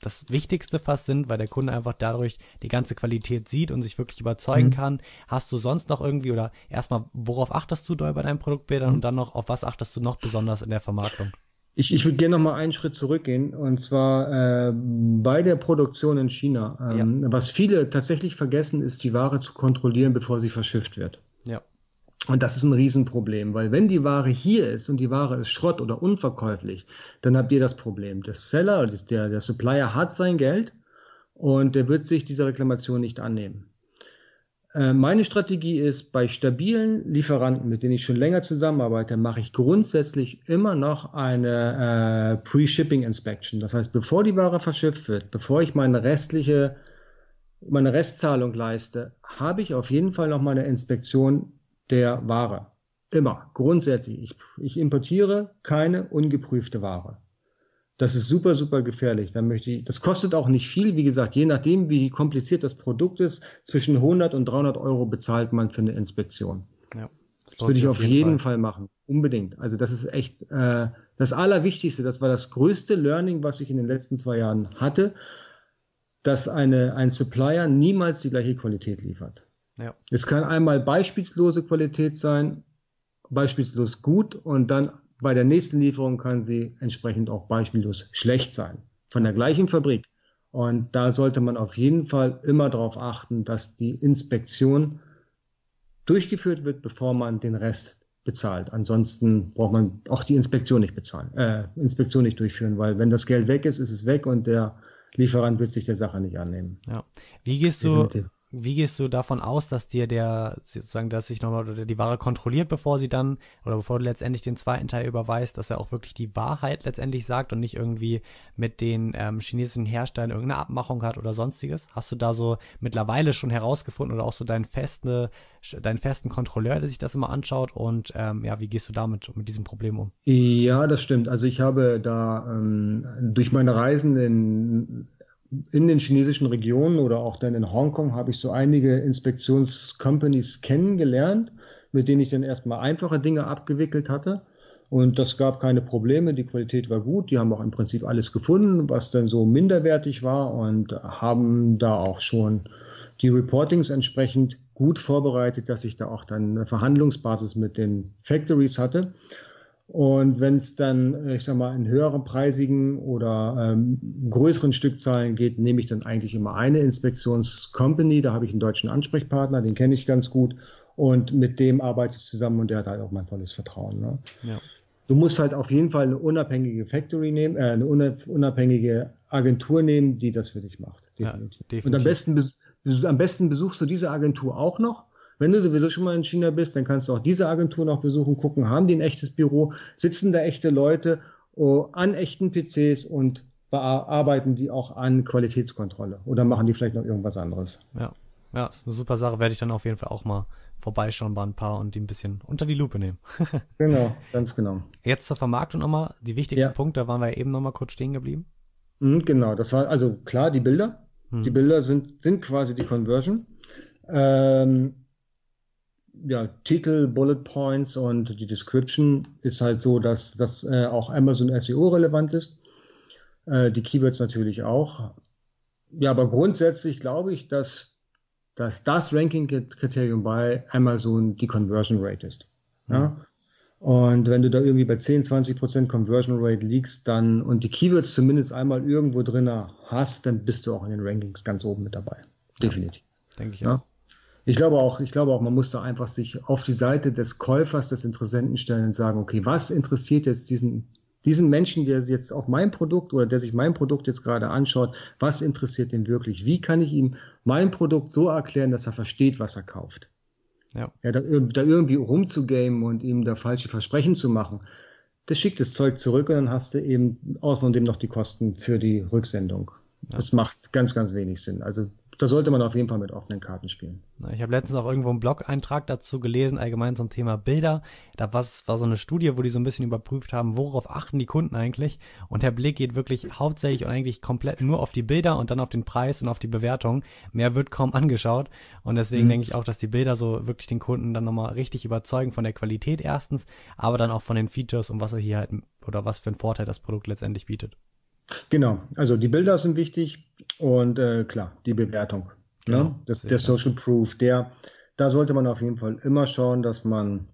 [0.00, 3.98] das Wichtigste fast sind, weil der Kunde einfach dadurch die ganze Qualität sieht und sich
[3.98, 4.72] wirklich überzeugen Mhm.
[4.72, 5.00] kann.
[5.26, 8.94] Hast du sonst noch irgendwie oder erstmal, worauf achtest du da bei deinen Produktbildern Mhm.
[8.96, 11.32] und dann noch, auf was achtest du noch besonders in der Vermarktung?
[11.74, 16.18] Ich, ich würde gerne noch mal einen Schritt zurückgehen und zwar äh, bei der Produktion
[16.18, 16.76] in China.
[16.92, 21.20] Ähm, Was viele tatsächlich vergessen, ist die Ware zu kontrollieren, bevor sie verschifft wird.
[21.44, 21.62] Ja.
[22.28, 25.48] Und das ist ein Riesenproblem, weil wenn die Ware hier ist und die Ware ist
[25.48, 26.86] Schrott oder unverkäuflich,
[27.22, 28.22] dann habt ihr das Problem.
[28.22, 30.72] Der Seller, der, der Supplier hat sein Geld
[31.32, 33.70] und der wird sich dieser Reklamation nicht annehmen.
[34.74, 39.54] Äh, Meine Strategie ist, bei stabilen Lieferanten, mit denen ich schon länger zusammenarbeite, mache ich
[39.54, 43.58] grundsätzlich immer noch eine äh, Pre-Shipping Inspection.
[43.58, 46.76] Das heißt, bevor die Ware verschifft wird, bevor ich meine restliche,
[47.66, 51.57] meine Restzahlung leiste, habe ich auf jeden Fall noch mal eine Inspektion
[51.90, 52.72] der Ware.
[53.10, 54.22] Immer, grundsätzlich.
[54.22, 57.18] Ich, ich importiere keine ungeprüfte Ware.
[57.96, 59.32] Das ist super, super gefährlich.
[59.32, 60.94] Dann möchte ich, das kostet auch nicht viel.
[60.94, 65.52] Wie gesagt, je nachdem, wie kompliziert das Produkt ist, zwischen 100 und 300 Euro bezahlt
[65.52, 66.62] man für eine Inspektion.
[66.94, 67.10] Ja.
[67.50, 68.58] Das würde ich auf jeden Fall.
[68.58, 68.88] machen.
[69.06, 69.58] Unbedingt.
[69.58, 72.02] Also das ist echt äh, das Allerwichtigste.
[72.02, 75.14] Das war das größte Learning, was ich in den letzten zwei Jahren hatte,
[76.22, 79.42] dass eine, ein Supplier niemals die gleiche Qualität liefert.
[79.78, 79.94] Ja.
[80.10, 82.64] Es kann einmal beispielslose Qualität sein,
[83.30, 88.78] beispielslos gut und dann bei der nächsten Lieferung kann sie entsprechend auch beispiellos schlecht sein.
[89.06, 90.06] Von der gleichen Fabrik.
[90.50, 95.00] Und da sollte man auf jeden Fall immer darauf achten, dass die Inspektion
[96.06, 98.72] durchgeführt wird, bevor man den Rest bezahlt.
[98.72, 103.26] Ansonsten braucht man auch die Inspektion nicht bezahlen, äh, Inspektion nicht durchführen, weil wenn das
[103.26, 104.76] Geld weg ist, ist es weg und der
[105.16, 106.78] Lieferant wird sich der Sache nicht annehmen.
[106.86, 107.04] Ja.
[107.44, 108.30] Wie gehst du, Definitiv.
[108.50, 112.16] Wie gehst du davon aus, dass dir der, sozusagen, dass sich nochmal oder die Ware
[112.16, 115.92] kontrolliert, bevor sie dann, oder bevor du letztendlich den zweiten Teil überweist, dass er auch
[115.92, 118.22] wirklich die Wahrheit letztendlich sagt und nicht irgendwie
[118.56, 121.88] mit den ähm, chinesischen Herstellern irgendeine Abmachung hat oder sonstiges?
[121.92, 125.28] Hast du da so mittlerweile schon herausgefunden oder auch so deinen festen,
[125.80, 129.30] deinen festen Kontrolleur, der sich das immer anschaut und ähm, ja, wie gehst du damit
[129.36, 130.12] mit diesem Problem um?
[130.24, 131.28] Ja, das stimmt.
[131.28, 135.08] Also ich habe da ähm, durch meine Reisen in,
[135.70, 141.52] in den chinesischen Regionen oder auch dann in Hongkong habe ich so einige Inspektionscompanies kennengelernt,
[141.92, 144.42] mit denen ich dann erstmal einfache Dinge abgewickelt hatte.
[144.90, 148.32] Und das gab keine Probleme, die Qualität war gut, die haben auch im Prinzip alles
[148.32, 152.62] gefunden, was dann so minderwertig war und haben da auch schon
[153.20, 158.78] die Reportings entsprechend gut vorbereitet, dass ich da auch dann eine Verhandlungsbasis mit den Factories
[158.78, 159.12] hatte.
[159.88, 165.58] Und wenn es dann, ich sag mal, in höheren preisigen oder ähm, größeren Stückzahlen geht,
[165.58, 168.20] nehme ich dann eigentlich immer eine Inspektionscompany.
[168.20, 170.54] Da habe ich einen deutschen Ansprechpartner, den kenne ich ganz gut.
[170.94, 174.00] Und mit dem arbeite ich zusammen und der hat halt auch mein volles Vertrauen.
[174.00, 174.18] Ne?
[174.42, 174.60] Ja.
[175.06, 180.18] Du musst halt auf jeden Fall eine unabhängige Factory nehmen, äh, eine unabhängige Agentur nehmen,
[180.18, 181.02] die das für dich macht.
[181.18, 181.60] Definitiv.
[181.60, 181.86] Ja, definitiv.
[181.86, 185.07] Und am besten, am besten besuchst du diese Agentur auch noch.
[185.38, 188.00] Wenn du sowieso schon mal in China bist, dann kannst du auch diese Agentur noch
[188.00, 191.20] besuchen, gucken, haben die ein echtes Büro, sitzen da echte Leute
[191.54, 197.04] oh, an echten PCs und bearbeiten die auch an Qualitätskontrolle oder machen die vielleicht noch
[197.04, 197.80] irgendwas anderes.
[197.98, 198.12] Ja,
[198.52, 200.46] ja, ist eine super Sache, werde ich dann auf jeden Fall auch mal
[200.80, 203.18] vorbeischauen bei ein paar und die ein bisschen unter die Lupe nehmen.
[203.78, 204.82] genau, ganz genau.
[205.04, 206.72] Jetzt zur Vermarktung nochmal, die wichtigsten ja.
[206.72, 208.46] Punkte, da waren wir eben nochmal kurz stehen geblieben.
[209.00, 211.06] Mhm, genau, das war also klar, die Bilder.
[211.30, 211.42] Hm.
[211.42, 213.46] Die Bilder sind, sind quasi die Conversion.
[214.08, 214.94] Ähm,
[216.26, 221.48] ja, Titel, Bullet Points und die Description ist halt so, dass das äh, auch Amazon
[221.60, 222.56] SEO relevant ist.
[223.46, 225.12] Äh, die Keywords natürlich auch.
[225.90, 227.94] Ja, aber grundsätzlich glaube ich, dass,
[228.54, 232.46] dass das Ranking-Kriterium bei Amazon die Conversion Rate ist.
[232.88, 233.10] Ja?
[233.10, 233.16] Mhm.
[233.80, 237.68] Und wenn du da irgendwie bei 10, 20 Prozent Conversion Rate liegst, dann und die
[237.68, 239.48] Keywords zumindest einmal irgendwo drin
[239.86, 242.22] hast, dann bist du auch in den Rankings ganz oben mit dabei.
[242.60, 243.02] Definitiv.
[243.30, 243.82] Ja, denke ich ja.
[244.48, 247.38] Ich glaube auch, ich glaube auch, man muss da einfach sich auf die Seite des
[247.38, 250.88] Käufers, des Interessenten stellen und sagen, okay, was interessiert jetzt diesen
[251.24, 254.94] diesen Menschen, der jetzt auf mein Produkt oder der sich mein Produkt jetzt gerade anschaut,
[255.18, 256.44] was interessiert ihn wirklich?
[256.44, 260.08] Wie kann ich ihm mein Produkt so erklären, dass er versteht, was er kauft?
[260.74, 260.92] Ja.
[261.02, 264.60] ja da, da irgendwie rumzugamen und ihm da falsche Versprechen zu machen,
[265.26, 268.78] das schickt das Zeug zurück und dann hast du eben außerdem noch die Kosten für
[268.78, 269.72] die Rücksendung.
[270.08, 270.16] Ja.
[270.16, 271.62] Das macht ganz, ganz wenig Sinn.
[271.62, 274.02] Also da sollte man auf jeden Fall mit offenen Karten spielen.
[274.32, 277.82] Ich habe letztens auch irgendwo einen Blog-Eintrag dazu gelesen, allgemein zum Thema Bilder.
[278.16, 281.20] Da war, war so eine Studie, wo die so ein bisschen überprüft haben, worauf achten
[281.20, 282.00] die Kunden eigentlich.
[282.28, 285.60] Und der Blick geht wirklich hauptsächlich und eigentlich komplett nur auf die Bilder und dann
[285.60, 287.04] auf den Preis und auf die Bewertung.
[287.32, 288.50] Mehr wird kaum angeschaut.
[288.82, 289.30] Und deswegen mhm.
[289.30, 292.42] denke ich auch, dass die Bilder so wirklich den Kunden dann nochmal richtig überzeugen von
[292.42, 293.46] der Qualität erstens,
[293.76, 295.50] aber dann auch von den Features und was er hier halt
[295.86, 297.76] oder was für einen Vorteil das Produkt letztendlich bietet.
[298.50, 300.24] Genau, also die Bilder sind wichtig
[300.58, 302.30] und äh, klar, die Bewertung.
[302.66, 302.76] Ne?
[302.76, 302.94] Genau, ne?
[303.06, 304.50] das, der Social Proof, der,
[304.96, 307.28] da sollte man auf jeden Fall immer schauen, dass man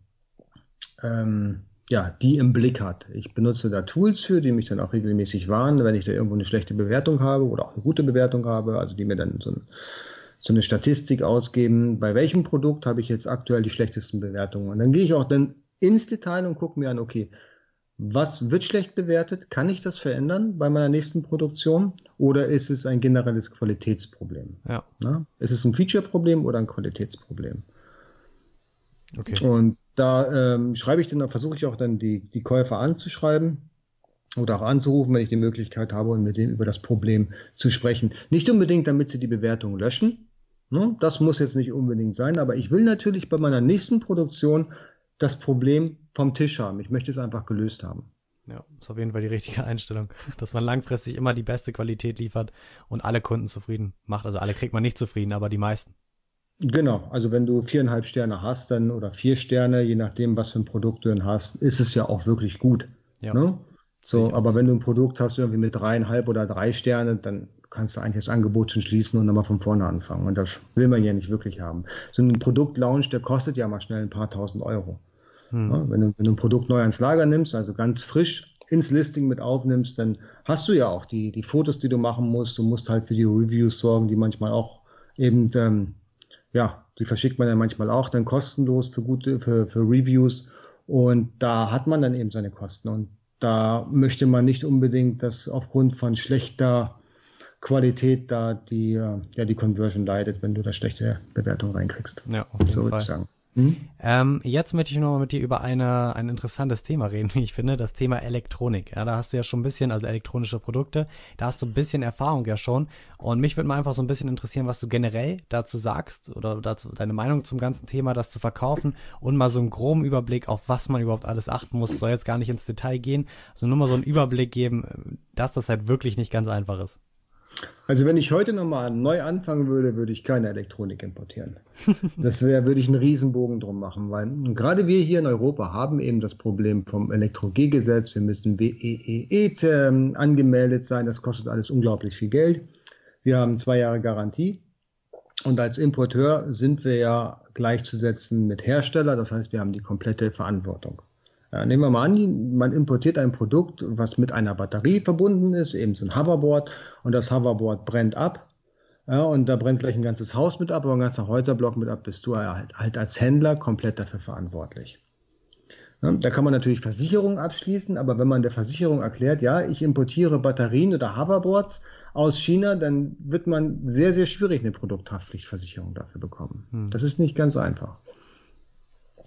[1.03, 3.07] ähm, ja, die im Blick hat.
[3.13, 6.35] Ich benutze da Tools für, die mich dann auch regelmäßig warnen, wenn ich da irgendwo
[6.35, 9.51] eine schlechte Bewertung habe oder auch eine gute Bewertung habe, also die mir dann so,
[9.51, 9.67] ein,
[10.39, 14.71] so eine Statistik ausgeben, bei welchem Produkt habe ich jetzt aktuell die schlechtesten Bewertungen.
[14.71, 17.31] Und dann gehe ich auch dann ins Detail und gucke mir an, okay,
[18.13, 19.51] was wird schlecht bewertet?
[19.51, 21.93] Kann ich das verändern bei meiner nächsten Produktion?
[22.19, 24.57] Oder ist es ein generelles Qualitätsproblem?
[24.69, 24.85] Ja.
[25.03, 25.27] Na?
[25.39, 27.63] Ist es ein Feature-Problem oder ein Qualitätsproblem?
[29.17, 29.47] Okay.
[29.47, 33.71] Und da ähm, schreibe ich dann, versuche ich auch dann die, die Käufer anzuschreiben
[34.37, 37.71] oder auch anzurufen, wenn ich die Möglichkeit habe und mit denen über das Problem zu
[37.71, 38.13] sprechen.
[38.31, 40.29] Nicht unbedingt, damit sie die Bewertung löschen.
[40.71, 40.97] Ne?
[40.99, 44.73] Das muss jetzt nicht unbedingt sein, aber ich will natürlich bei meiner nächsten Produktion
[45.19, 46.81] das Problem vom Tisch haben.
[46.81, 48.11] Ich möchte es einfach gelöst haben.
[48.47, 52.19] Ja, ist auf jeden Fall die richtige Einstellung, dass man langfristig immer die beste Qualität
[52.19, 52.53] liefert
[52.89, 54.27] und alle Kunden zufrieden macht.
[54.27, 55.95] Also alle kriegt man nicht zufrieden, aber die meisten.
[56.61, 60.61] Genau, also wenn du viereinhalb Sterne hast, dann oder vier Sterne, je nachdem, was für
[60.61, 62.89] ein Produkt du dann hast, ist es ja auch wirklich gut.
[63.21, 63.35] Ja.
[63.35, 63.59] Ne?
[64.05, 67.97] So, aber wenn du ein Produkt hast irgendwie mit dreieinhalb oder drei Sterne, dann kannst
[67.97, 70.27] du eigentlich das Angebot schon schließen und nochmal von vorne anfangen.
[70.27, 71.85] Und das will man ja nicht wirklich haben.
[72.13, 75.01] So ein Produktlaunch, der kostet ja mal schnell ein paar tausend Euro.
[75.51, 75.71] Hm.
[75.71, 78.91] Ja, wenn, du, wenn du ein Produkt neu ans Lager nimmst, also ganz frisch ins
[78.91, 82.57] Listing mit aufnimmst, dann hast du ja auch die, die Fotos, die du machen musst.
[82.59, 84.81] Du musst halt für die Reviews sorgen, die manchmal auch
[85.17, 85.95] eben, ähm,
[86.53, 90.49] ja, die verschickt man ja manchmal auch dann kostenlos für gute, für, für Reviews.
[90.87, 92.89] Und da hat man dann eben seine Kosten.
[92.89, 93.09] Und
[93.41, 97.01] da möchte man nicht unbedingt, dass aufgrund von schlechter
[97.65, 102.23] Qualität da die, äh, ja, die Conversion leidet, wenn du da schlechte Bewertungen reinkriegst.
[102.31, 103.27] Ja, auf jeden so Fall.
[103.55, 103.77] Mhm.
[104.01, 107.43] Ähm, jetzt möchte ich noch mal mit dir über eine, ein interessantes Thema reden, wie
[107.43, 108.95] ich finde, das Thema Elektronik.
[108.95, 111.07] Ja, da hast du ja schon ein bisschen, also elektronische Produkte,
[111.39, 112.89] da hast du ein bisschen Erfahrung ja schon.
[113.17, 116.61] Und mich würde mal einfach so ein bisschen interessieren, was du generell dazu sagst oder
[116.61, 120.49] dazu deine Meinung zum ganzen Thema, das zu verkaufen und mal so einen groben Überblick,
[120.49, 121.99] auf was man überhaupt alles achten muss.
[121.99, 125.53] Soll jetzt gar nicht ins Detail gehen, sondern nur mal so einen Überblick geben, dass
[125.53, 127.01] das halt wirklich nicht ganz einfach ist.
[127.87, 131.57] Also wenn ich heute nochmal neu anfangen würde, würde ich keine Elektronik importieren.
[132.17, 136.01] Das wäre, würde ich einen Riesenbogen drum machen, weil gerade wir hier in Europa haben
[136.01, 138.15] eben das Problem vom Elektro-G-Gesetz.
[138.15, 141.05] Wir müssen WEEE e e angemeldet sein.
[141.05, 142.63] Das kostet alles unglaublich viel Geld.
[143.23, 144.63] Wir haben zwei Jahre Garantie.
[145.45, 149.17] Und als Importeur sind wir ja gleichzusetzen mit Hersteller.
[149.17, 151.03] Das heißt, wir haben die komplette Verantwortung.
[151.55, 155.75] Ja, nehmen wir mal an, man importiert ein Produkt, was mit einer Batterie verbunden ist,
[155.75, 156.69] eben so ein Hoverboard,
[157.05, 158.49] und das Hoverboard brennt ab.
[159.07, 161.89] Ja, und da brennt gleich ein ganzes Haus mit ab, aber ein ganzer Häuserblock mit
[161.89, 164.99] ab, bist du halt, halt als Händler komplett dafür verantwortlich.
[166.03, 166.19] Ne?
[166.19, 170.41] Da kann man natürlich Versicherungen abschließen, aber wenn man der Versicherung erklärt, ja, ich importiere
[170.41, 171.83] Batterien oder Hoverboards
[172.15, 176.67] aus China, dann wird man sehr, sehr schwierig eine Produkthaftpflichtversicherung dafür bekommen.
[176.73, 176.87] Hm.
[176.89, 178.01] Das ist nicht ganz einfach.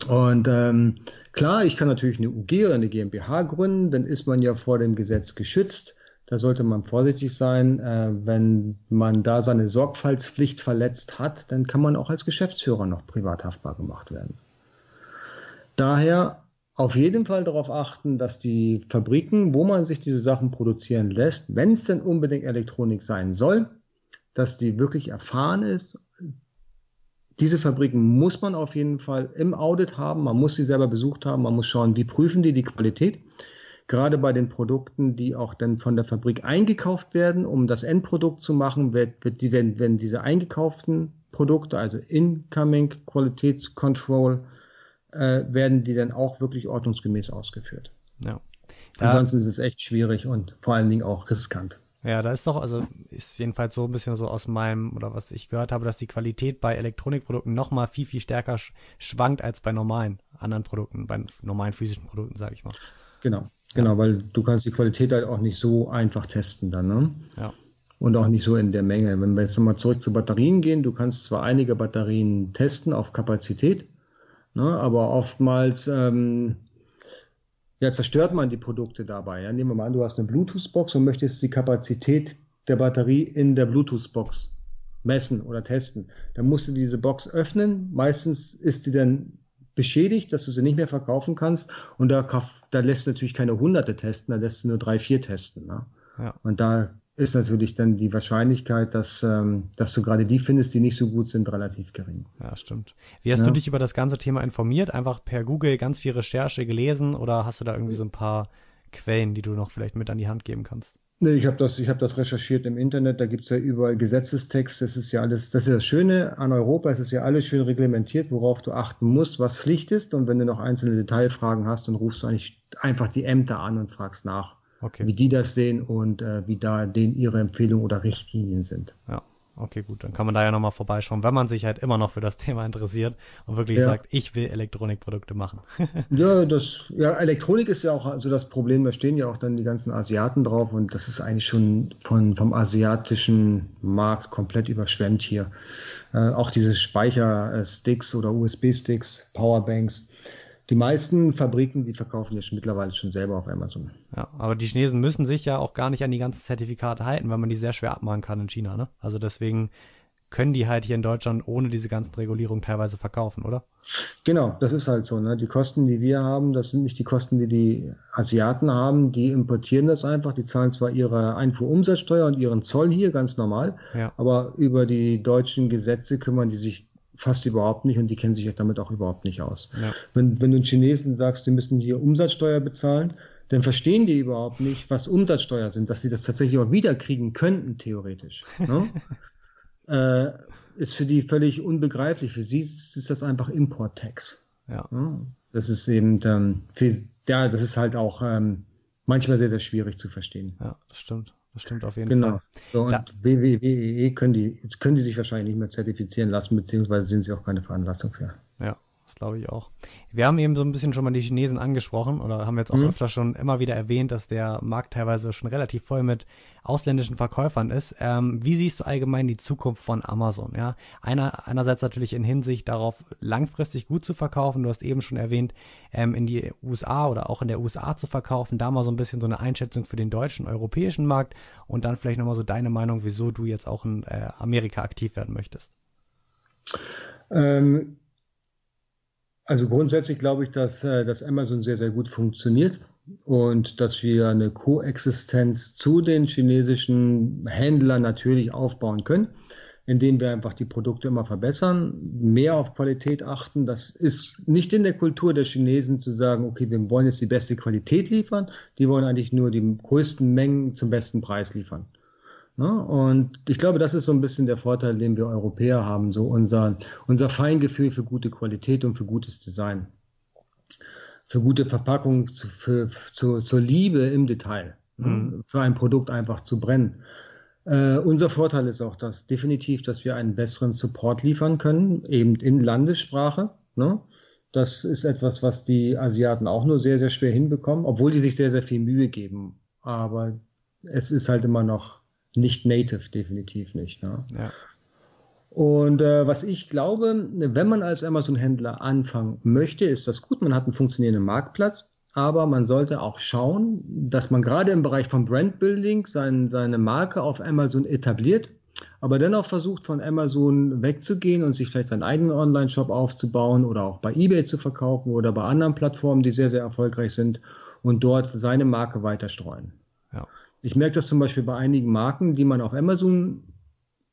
[0.06, 0.95] Und ähm,
[1.32, 4.78] klar, ich kann natürlich eine UG oder eine GmbH gründen, dann ist man ja vor
[4.78, 5.95] dem Gesetz geschützt.
[6.28, 7.80] Da sollte man vorsichtig sein.
[7.80, 13.08] Äh, wenn man da seine Sorgfaltspflicht verletzt hat, dann kann man auch als Geschäftsführer noch
[13.08, 14.38] privat haftbar gemacht werden.
[15.78, 16.43] Daher
[16.76, 21.45] auf jeden Fall darauf achten, dass die Fabriken, wo man sich diese Sachen produzieren lässt,
[21.48, 23.70] wenn es denn unbedingt Elektronik sein soll,
[24.34, 25.98] dass die wirklich erfahren ist.
[27.40, 31.26] Diese Fabriken muss man auf jeden Fall im Audit haben, man muss sie selber besucht
[31.26, 33.20] haben, man muss schauen, wie prüfen die die Qualität.
[33.88, 38.42] Gerade bei den Produkten, die auch dann von der Fabrik eingekauft werden, um das Endprodukt
[38.42, 44.44] zu machen, wird, wird die, wenn, wenn diese eingekauften Produkte, also Incoming Qualitätscontrol,
[45.12, 47.92] äh, werden die dann auch wirklich ordnungsgemäß ausgeführt.
[48.26, 48.42] Ja.
[49.00, 51.80] Ansonsten ist es echt schwierig und vor allen Dingen auch riskant.
[52.08, 55.32] Ja, da ist doch, also ist jedenfalls so ein bisschen so aus meinem, oder was
[55.32, 59.41] ich gehört habe, dass die Qualität bei Elektronikprodukten noch mal viel, viel stärker sch schwankt
[59.41, 62.74] als bei normalen anderen Produkten, bei normalen physischen Produkten, sage ich mal.
[63.22, 63.97] Genau, genau, ja.
[63.97, 67.12] weil du kannst die Qualität halt auch nicht so einfach testen dann, ne?
[67.36, 67.53] Ja.
[67.99, 69.20] Und auch nicht so in der Menge.
[69.20, 73.12] Wenn wir jetzt nochmal zurück zu Batterien gehen, du kannst zwar einige Batterien testen auf
[73.12, 73.89] Kapazität,
[74.58, 74.80] Ne?
[74.80, 76.55] Aber oftmals ähm,
[77.80, 79.41] ja, zerstört man die Produkte dabei.
[79.41, 79.53] Ja?
[79.53, 82.36] Nehmen wir mal an, du hast eine Bluetooth-Box und möchtest die Kapazität
[82.67, 84.55] der Batterie in der Bluetooth-Box
[85.03, 86.09] messen oder testen.
[86.34, 87.89] Dann musst du diese Box öffnen.
[87.93, 89.34] Meistens ist sie dann
[89.75, 91.71] beschädigt, dass du sie nicht mehr verkaufen kannst.
[91.97, 92.28] Und da,
[92.71, 95.67] da lässt du natürlich keine hunderte testen, da lässt du nur drei, vier testen.
[95.67, 95.86] Ne?
[96.17, 96.36] Ja.
[96.43, 100.80] Und da ist natürlich dann die Wahrscheinlichkeit, dass, ähm, dass du gerade die findest, die
[100.80, 102.26] nicht so gut sind, relativ gering.
[102.39, 102.95] Ja, stimmt.
[103.24, 103.47] Wie hast ja.
[103.47, 104.93] du dich über das ganze Thema informiert?
[104.93, 108.49] Einfach per Google ganz viel Recherche gelesen oder hast du da irgendwie so ein paar
[108.91, 110.95] Quellen, die du noch vielleicht mit an die Hand geben kannst?
[111.20, 114.84] Nee, ich habe das, ich hab das recherchiert im Internet, da gibt's ja überall Gesetzestext,
[114.84, 117.63] das ist ja alles, das ist das Schöne an Europa, es ist ja alles schön
[117.63, 121.88] reglementiert, worauf du achten musst, was Pflicht ist und wenn du noch einzelne Detailfragen hast,
[121.88, 125.05] dann rufst du eigentlich einfach die Ämter an und fragst nach okay.
[125.05, 128.95] wie die das sehen und äh, wie da denen ihre Empfehlungen oder Richtlinien sind.
[129.07, 129.23] Ja.
[129.59, 132.11] Okay, gut, dann kann man da ja nochmal vorbeischauen, wenn man sich halt immer noch
[132.11, 133.15] für das Thema interessiert
[133.47, 133.86] und wirklich ja.
[133.86, 135.61] sagt, ich will Elektronikprodukte machen.
[136.11, 139.57] ja, das, ja, Elektronik ist ja auch also das Problem, da stehen ja auch dann
[139.57, 145.23] die ganzen Asiaten drauf und das ist eigentlich schon von, vom asiatischen Markt komplett überschwemmt
[145.23, 145.49] hier.
[146.13, 150.09] Äh, auch diese Speichersticks oder USB-Sticks, Powerbanks,
[150.70, 153.91] die meisten Fabriken, die verkaufen ja schon mittlerweile schon selber auf Amazon.
[154.15, 157.30] Ja, aber die Chinesen müssen sich ja auch gar nicht an die ganzen Zertifikate halten,
[157.30, 158.89] weil man die sehr schwer abmachen kann in China, ne?
[158.99, 159.70] Also deswegen
[160.30, 163.63] können die halt hier in Deutschland ohne diese ganzen Regulierungen teilweise verkaufen, oder?
[164.26, 165.20] Genau, das ist halt so.
[165.20, 165.38] Ne?
[165.38, 169.13] Die Kosten, die wir haben, das sind nicht die Kosten, die die Asiaten haben.
[169.13, 170.34] Die importieren das einfach.
[170.34, 174.11] Die zahlen zwar ihre Einfuhrumsatzsteuer und ihren Zoll hier ganz normal, ja.
[174.18, 176.88] aber über die deutschen Gesetze kümmern die sich
[177.18, 179.70] fast überhaupt nicht und die kennen sich damit auch überhaupt nicht aus.
[179.80, 179.93] Ja.
[180.13, 183.13] Wenn, wenn du den Chinesen sagst, die müssen hier Umsatzsteuer bezahlen,
[183.49, 187.78] dann verstehen die überhaupt nicht, was Umsatzsteuer sind, dass sie das tatsächlich auch wiederkriegen könnten,
[187.78, 188.45] theoretisch.
[188.59, 188.89] Ne?
[189.88, 192.34] äh, ist für die völlig unbegreiflich.
[192.34, 194.43] Für sie ist das einfach Import-Tax.
[194.68, 194.88] Ja.
[194.91, 195.26] Ne?
[195.53, 196.91] Das ist eben, ähm, für,
[197.28, 198.65] ja, das ist halt auch ähm,
[199.05, 200.57] manchmal sehr, sehr schwierig zu verstehen.
[200.59, 201.34] Ja, stimmt.
[201.58, 202.30] Das stimmt auf jeden genau.
[202.30, 202.41] Fall.
[202.72, 207.08] So, und da, WWWE können die, können die sich wahrscheinlich nicht mehr zertifizieren lassen, beziehungsweise
[207.08, 208.36] sind sie auch keine Veranlassung für.
[208.60, 208.78] Ja,
[209.08, 209.70] das glaube ich auch.
[210.12, 212.78] Wir haben eben so ein bisschen schon mal die Chinesen angesprochen oder haben jetzt auch
[212.78, 212.89] mhm.
[212.89, 216.26] öfter schon immer wieder erwähnt, dass der Markt teilweise schon relativ voll mit
[216.62, 217.95] ausländischen Verkäufern ist.
[218.01, 220.51] Ähm, wie siehst du allgemein die Zukunft von Amazon?
[220.58, 224.64] Ja, Einer, einerseits natürlich in Hinsicht darauf, langfristig gut zu verkaufen.
[224.64, 225.53] Du hast eben schon erwähnt,
[225.93, 228.58] ähm, in die USA oder auch in der USA zu verkaufen.
[228.58, 231.34] Da mal so ein bisschen so eine Einschätzung für den deutschen, europäischen Markt
[231.66, 235.16] und dann vielleicht nochmal so deine Meinung, wieso du jetzt auch in äh, Amerika aktiv
[235.16, 235.72] werden möchtest.
[237.32, 237.95] Ähm
[239.48, 242.80] also grundsätzlich glaube ich, dass, äh, dass Amazon sehr, sehr gut funktioniert
[243.26, 249.30] und dass wir eine Koexistenz zu den chinesischen Händlern natürlich aufbauen können,
[249.86, 253.66] indem wir einfach die Produkte immer verbessern, mehr auf Qualität achten.
[253.66, 257.26] Das ist nicht in der Kultur der Chinesen zu sagen, okay, wir wollen jetzt die
[257.26, 261.86] beste Qualität liefern, die wollen eigentlich nur die größten Mengen zum besten Preis liefern.
[262.58, 262.84] Ne?
[262.84, 266.26] Und ich glaube, das ist so ein bisschen der Vorteil, den wir Europäer haben, so
[266.26, 269.88] unser, unser Feingefühl für gute Qualität und für gutes Design.
[271.28, 275.08] Für gute Verpackung, für, für, zur Liebe im Detail, ne?
[275.08, 275.43] mhm.
[275.45, 277.03] für ein Produkt einfach zu brennen.
[277.66, 282.36] Äh, unser Vorteil ist auch das definitiv, dass wir einen besseren Support liefern können, eben
[282.36, 283.51] in Landessprache.
[283.76, 284.01] Ne?
[284.51, 288.36] Das ist etwas, was die Asiaten auch nur sehr, sehr schwer hinbekommen, obwohl die sich
[288.36, 289.60] sehr, sehr viel Mühe geben.
[289.82, 290.39] Aber
[290.82, 291.99] es ist halt immer noch
[292.36, 294.03] nicht native, definitiv nicht.
[294.03, 294.25] Ne?
[294.38, 294.51] Ja.
[295.49, 300.41] Und äh, was ich glaube, wenn man als Amazon-Händler anfangen möchte, ist das gut.
[300.41, 305.07] Man hat einen funktionierenden Marktplatz, aber man sollte auch schauen, dass man gerade im Bereich
[305.07, 308.49] von Brandbuilding sein, seine Marke auf Amazon etabliert,
[309.01, 313.97] aber dennoch versucht von Amazon wegzugehen und sich vielleicht seinen eigenen Online-Shop aufzubauen oder auch
[313.99, 317.39] bei eBay zu verkaufen oder bei anderen Plattformen, die sehr, sehr erfolgreich sind
[317.84, 319.73] und dort seine Marke weiter streuen.
[320.13, 320.28] Ja.
[320.62, 323.43] Ich merke das zum Beispiel bei einigen Marken, die man auf Amazon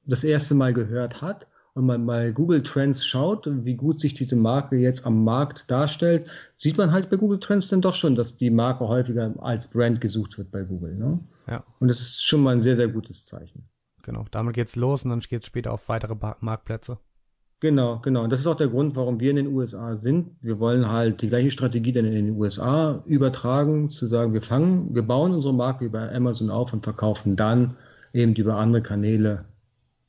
[0.06, 4.36] das erste Mal gehört hat und man mal Google Trends schaut, wie gut sich diese
[4.36, 8.36] Marke jetzt am Markt darstellt, sieht man halt bei Google Trends dann doch schon, dass
[8.36, 10.94] die Marke häufiger als Brand gesucht wird bei Google.
[10.94, 11.18] Ne?
[11.48, 11.64] Ja.
[11.80, 13.64] Und das ist schon mal ein sehr, sehr gutes Zeichen.
[14.02, 16.98] Genau, damit geht's los und dann geht's später auf weitere Marktplätze.
[17.64, 18.24] Genau, genau.
[18.24, 20.32] Und das ist auch der Grund, warum wir in den USA sind.
[20.42, 24.94] Wir wollen halt die gleiche Strategie dann in den USA übertragen, zu sagen, wir fangen,
[24.94, 27.78] wir bauen unsere Marke über Amazon auf und verkaufen dann
[28.12, 29.46] eben über andere Kanäle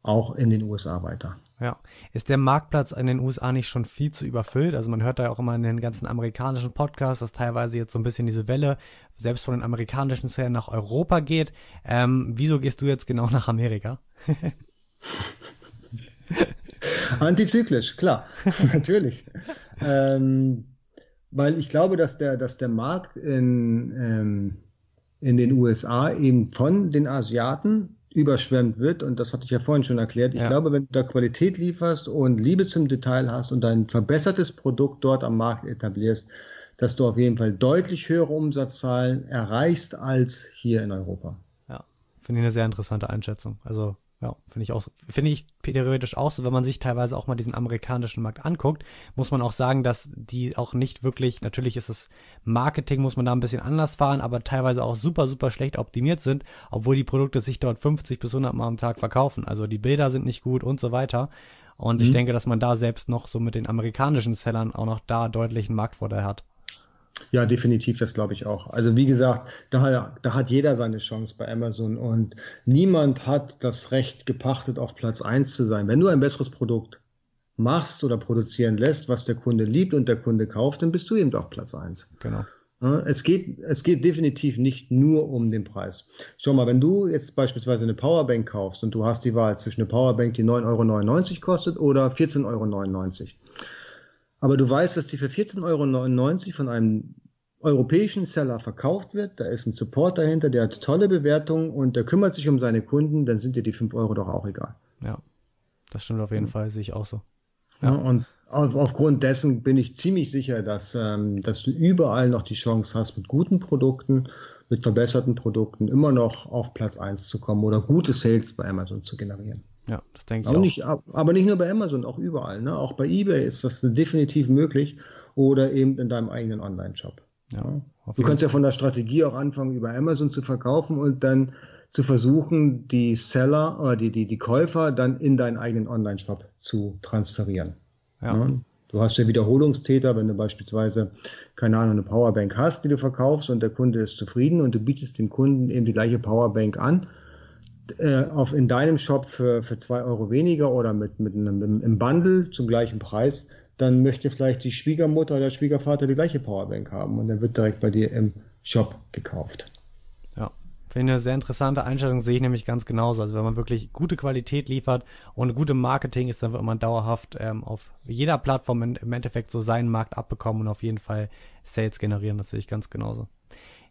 [0.03, 1.37] auch in den USA weiter.
[1.61, 1.79] Ja.
[2.11, 4.75] Ist der Marktplatz in den USA nicht schon viel zu überfüllt?
[4.75, 7.93] Also man hört da ja auch immer in den ganzen amerikanischen Podcasts, dass teilweise jetzt
[7.93, 8.77] so ein bisschen diese Welle
[9.15, 11.53] selbst von den amerikanischen Szenen nach Europa geht.
[11.85, 14.01] Ähm, wieso gehst du jetzt genau nach Amerika?
[17.19, 18.25] Antizyklisch, klar,
[18.73, 19.25] natürlich.
[19.81, 20.65] ähm,
[21.31, 24.57] weil ich glaube, dass der, dass der Markt in, ähm,
[25.21, 29.03] in den USA eben von den Asiaten überschwemmt wird.
[29.03, 30.33] Und das hatte ich ja vorhin schon erklärt.
[30.33, 30.47] Ich ja.
[30.47, 35.03] glaube, wenn du da Qualität lieferst und Liebe zum Detail hast und ein verbessertes Produkt
[35.03, 36.29] dort am Markt etablierst,
[36.77, 41.35] dass du auf jeden Fall deutlich höhere Umsatzzahlen erreichst als hier in Europa.
[41.67, 41.83] Ja,
[42.21, 43.57] finde ich eine sehr interessante Einschätzung.
[43.63, 47.28] Also ja, finde ich auch, finde ich theoretisch auch so, wenn man sich teilweise auch
[47.28, 48.84] mal diesen amerikanischen Markt anguckt,
[49.15, 52.09] muss man auch sagen, dass die auch nicht wirklich, natürlich ist es
[52.43, 56.21] Marketing, muss man da ein bisschen anders fahren, aber teilweise auch super, super schlecht optimiert
[56.21, 59.45] sind, obwohl die Produkte sich dort 50 bis 100 Mal am Tag verkaufen.
[59.45, 61.30] Also die Bilder sind nicht gut und so weiter.
[61.78, 62.05] Und mhm.
[62.05, 65.30] ich denke, dass man da selbst noch so mit den amerikanischen Sellern auch noch da
[65.30, 66.43] deutlichen Marktvorteil hat.
[67.32, 68.68] Ja, definitiv, das glaube ich auch.
[68.68, 72.36] Also wie gesagt, da, da hat jeder seine Chance bei Amazon und
[72.66, 75.88] niemand hat das Recht gepachtet, auf Platz eins zu sein.
[75.88, 76.99] Wenn du ein besseres Produkt
[77.57, 81.16] machst oder produzieren lässt, was der Kunde liebt und der Kunde kauft, dann bist du
[81.16, 82.13] eben auf Platz eins.
[82.20, 82.45] Genau.
[83.05, 86.05] Es geht, es geht definitiv nicht nur um den Preis.
[86.38, 89.82] Schau mal, wenn du jetzt beispielsweise eine Powerbank kaufst und du hast die Wahl zwischen
[89.82, 93.30] einer Powerbank, die 9,99 Euro kostet oder 14,99 Euro,
[94.39, 95.63] aber du weißt, dass die für 14,99
[96.47, 97.15] Euro von einem
[97.61, 102.03] europäischen Seller verkauft wird, da ist ein Support dahinter, der hat tolle Bewertungen und der
[102.03, 104.75] kümmert sich um seine Kunden, dann sind dir die 5 Euro doch auch egal.
[105.03, 105.17] Ja,
[105.89, 107.21] das stimmt auf jeden Fall, sehe ich auch so.
[107.81, 107.93] Ja.
[107.93, 112.43] ja und auf, aufgrund dessen bin ich ziemlich sicher, dass, ähm, dass du überall noch
[112.43, 114.27] die Chance hast, mit guten Produkten,
[114.69, 119.01] mit verbesserten Produkten immer noch auf Platz 1 zu kommen oder gute Sales bei Amazon
[119.01, 119.63] zu generieren.
[119.89, 120.59] Ja, das denke ich auch.
[120.59, 122.61] Nicht, aber nicht nur bei Amazon, auch überall.
[122.61, 122.75] Ne?
[122.75, 124.97] Auch bei eBay ist das definitiv möglich
[125.36, 127.21] oder eben in deinem eigenen Online-Shop.
[127.51, 127.81] Ja,
[128.15, 131.53] du kannst ja von der Strategie auch anfangen, über Amazon zu verkaufen und dann
[131.89, 136.97] zu versuchen, die Seller oder die, die, die Käufer dann in deinen eigenen Online-Shop zu
[137.01, 137.75] transferieren.
[138.21, 138.36] Ja.
[138.36, 138.49] ja.
[138.88, 141.11] Du hast ja Wiederholungstäter, wenn du beispielsweise,
[141.55, 144.79] keine Ahnung, eine Powerbank hast, die du verkaufst und der Kunde ist zufrieden und du
[144.79, 147.07] bietest dem Kunden eben die gleiche Powerbank an
[147.99, 151.99] äh, auf in deinem Shop für, für zwei Euro weniger oder mit, mit einem im
[151.99, 156.91] Bundle zum gleichen Preis, dann möchte vielleicht die Schwiegermutter oder der Schwiegervater die gleiche Powerbank
[156.91, 158.33] haben und dann wird direkt bei dir im
[158.63, 159.71] Shop gekauft.
[160.38, 160.51] Ja,
[160.89, 163.21] finde eine sehr interessante Einstellung, sehe ich nämlich ganz genauso.
[163.21, 167.38] Also wenn man wirklich gute Qualität liefert und gute Marketing ist, dann wird man dauerhaft
[167.39, 171.29] ähm, auf jeder Plattform im Endeffekt so seinen Markt abbekommen und auf jeden Fall
[171.63, 172.38] Sales generieren.
[172.38, 173.27] Das sehe ich ganz genauso.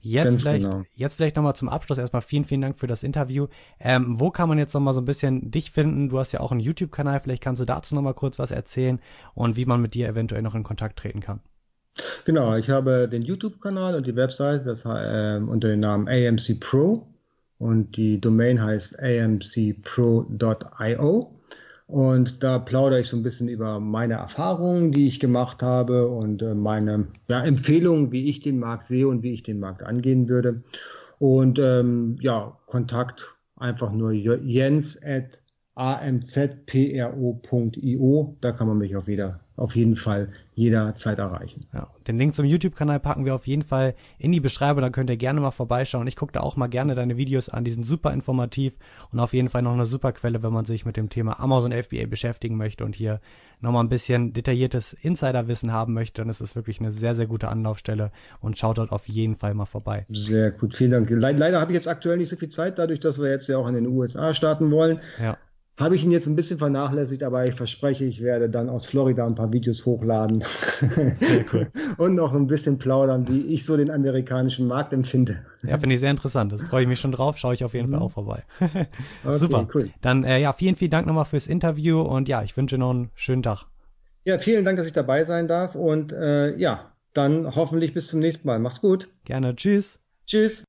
[0.04, 0.82] Jetzt Ganz vielleicht, genau.
[0.96, 3.46] jetzt vielleicht nochmal zum Abschluss erstmal vielen, vielen Dank für das Interview.
[3.80, 6.10] Ähm, wo kann man jetzt nochmal so ein bisschen dich finden?
[6.10, 9.00] Du hast ja auch einen YouTube-Kanal, vielleicht kannst du dazu nochmal kurz was erzählen
[9.32, 11.40] und wie man mit dir eventuell noch in Kontakt treten kann.
[12.26, 17.08] Genau, ich habe den YouTube-Kanal und die Website das, äh, unter dem Namen AMC Pro
[17.56, 19.70] und die Domain heißt amcpro.io.
[21.86, 26.40] Und da plaudere ich so ein bisschen über meine Erfahrungen, die ich gemacht habe und
[26.42, 30.28] äh, meine ja, Empfehlungen, wie ich den Markt sehe und wie ich den Markt angehen
[30.28, 30.62] würde.
[31.18, 35.40] Und ähm, ja, Kontakt einfach nur jens at
[35.74, 37.16] amzpro.io.
[38.40, 41.66] Da kann man mich auch wieder auf jeden Fall jederzeit erreichen.
[41.72, 45.10] Ja, den Link zum YouTube-Kanal packen wir auf jeden Fall in die Beschreibung, da könnt
[45.10, 46.08] ihr gerne mal vorbeischauen.
[46.08, 48.76] Ich gucke da auch mal gerne deine Videos an, die sind super informativ
[49.12, 51.70] und auf jeden Fall noch eine super Quelle, wenn man sich mit dem Thema Amazon
[51.70, 53.20] FBA beschäftigen möchte und hier
[53.60, 57.48] nochmal ein bisschen detailliertes Insiderwissen haben möchte, dann ist es wirklich eine sehr, sehr gute
[57.48, 58.10] Anlaufstelle
[58.40, 60.04] und schaut dort auf jeden Fall mal vorbei.
[60.10, 61.08] Sehr gut, vielen Dank.
[61.10, 63.68] Leider habe ich jetzt aktuell nicht so viel Zeit, dadurch, dass wir jetzt ja auch
[63.68, 64.98] in den USA starten wollen.
[65.20, 65.38] Ja.
[65.76, 69.26] Habe ich ihn jetzt ein bisschen vernachlässigt, aber ich verspreche, ich werde dann aus Florida
[69.26, 70.44] ein paar Videos hochladen.
[71.14, 71.66] Sehr cool.
[71.98, 75.44] Und noch ein bisschen plaudern, wie ich so den amerikanischen Markt empfinde.
[75.64, 76.52] Ja, finde ich sehr interessant.
[76.52, 77.38] Das freue ich mich schon drauf.
[77.38, 77.94] Schaue ich auf jeden mhm.
[77.94, 78.44] Fall auch vorbei.
[78.60, 78.86] okay,
[79.32, 79.66] Super.
[79.74, 79.90] Cool.
[80.00, 83.10] Dann äh, ja, vielen, vielen Dank nochmal fürs Interview und ja, ich wünsche noch einen
[83.16, 83.64] schönen Tag.
[84.24, 88.20] Ja, vielen Dank, dass ich dabei sein darf und äh, ja, dann hoffentlich bis zum
[88.20, 88.60] nächsten Mal.
[88.60, 89.08] Mach's gut.
[89.24, 89.56] Gerne.
[89.56, 89.98] Tschüss.
[90.24, 90.62] Tschüss.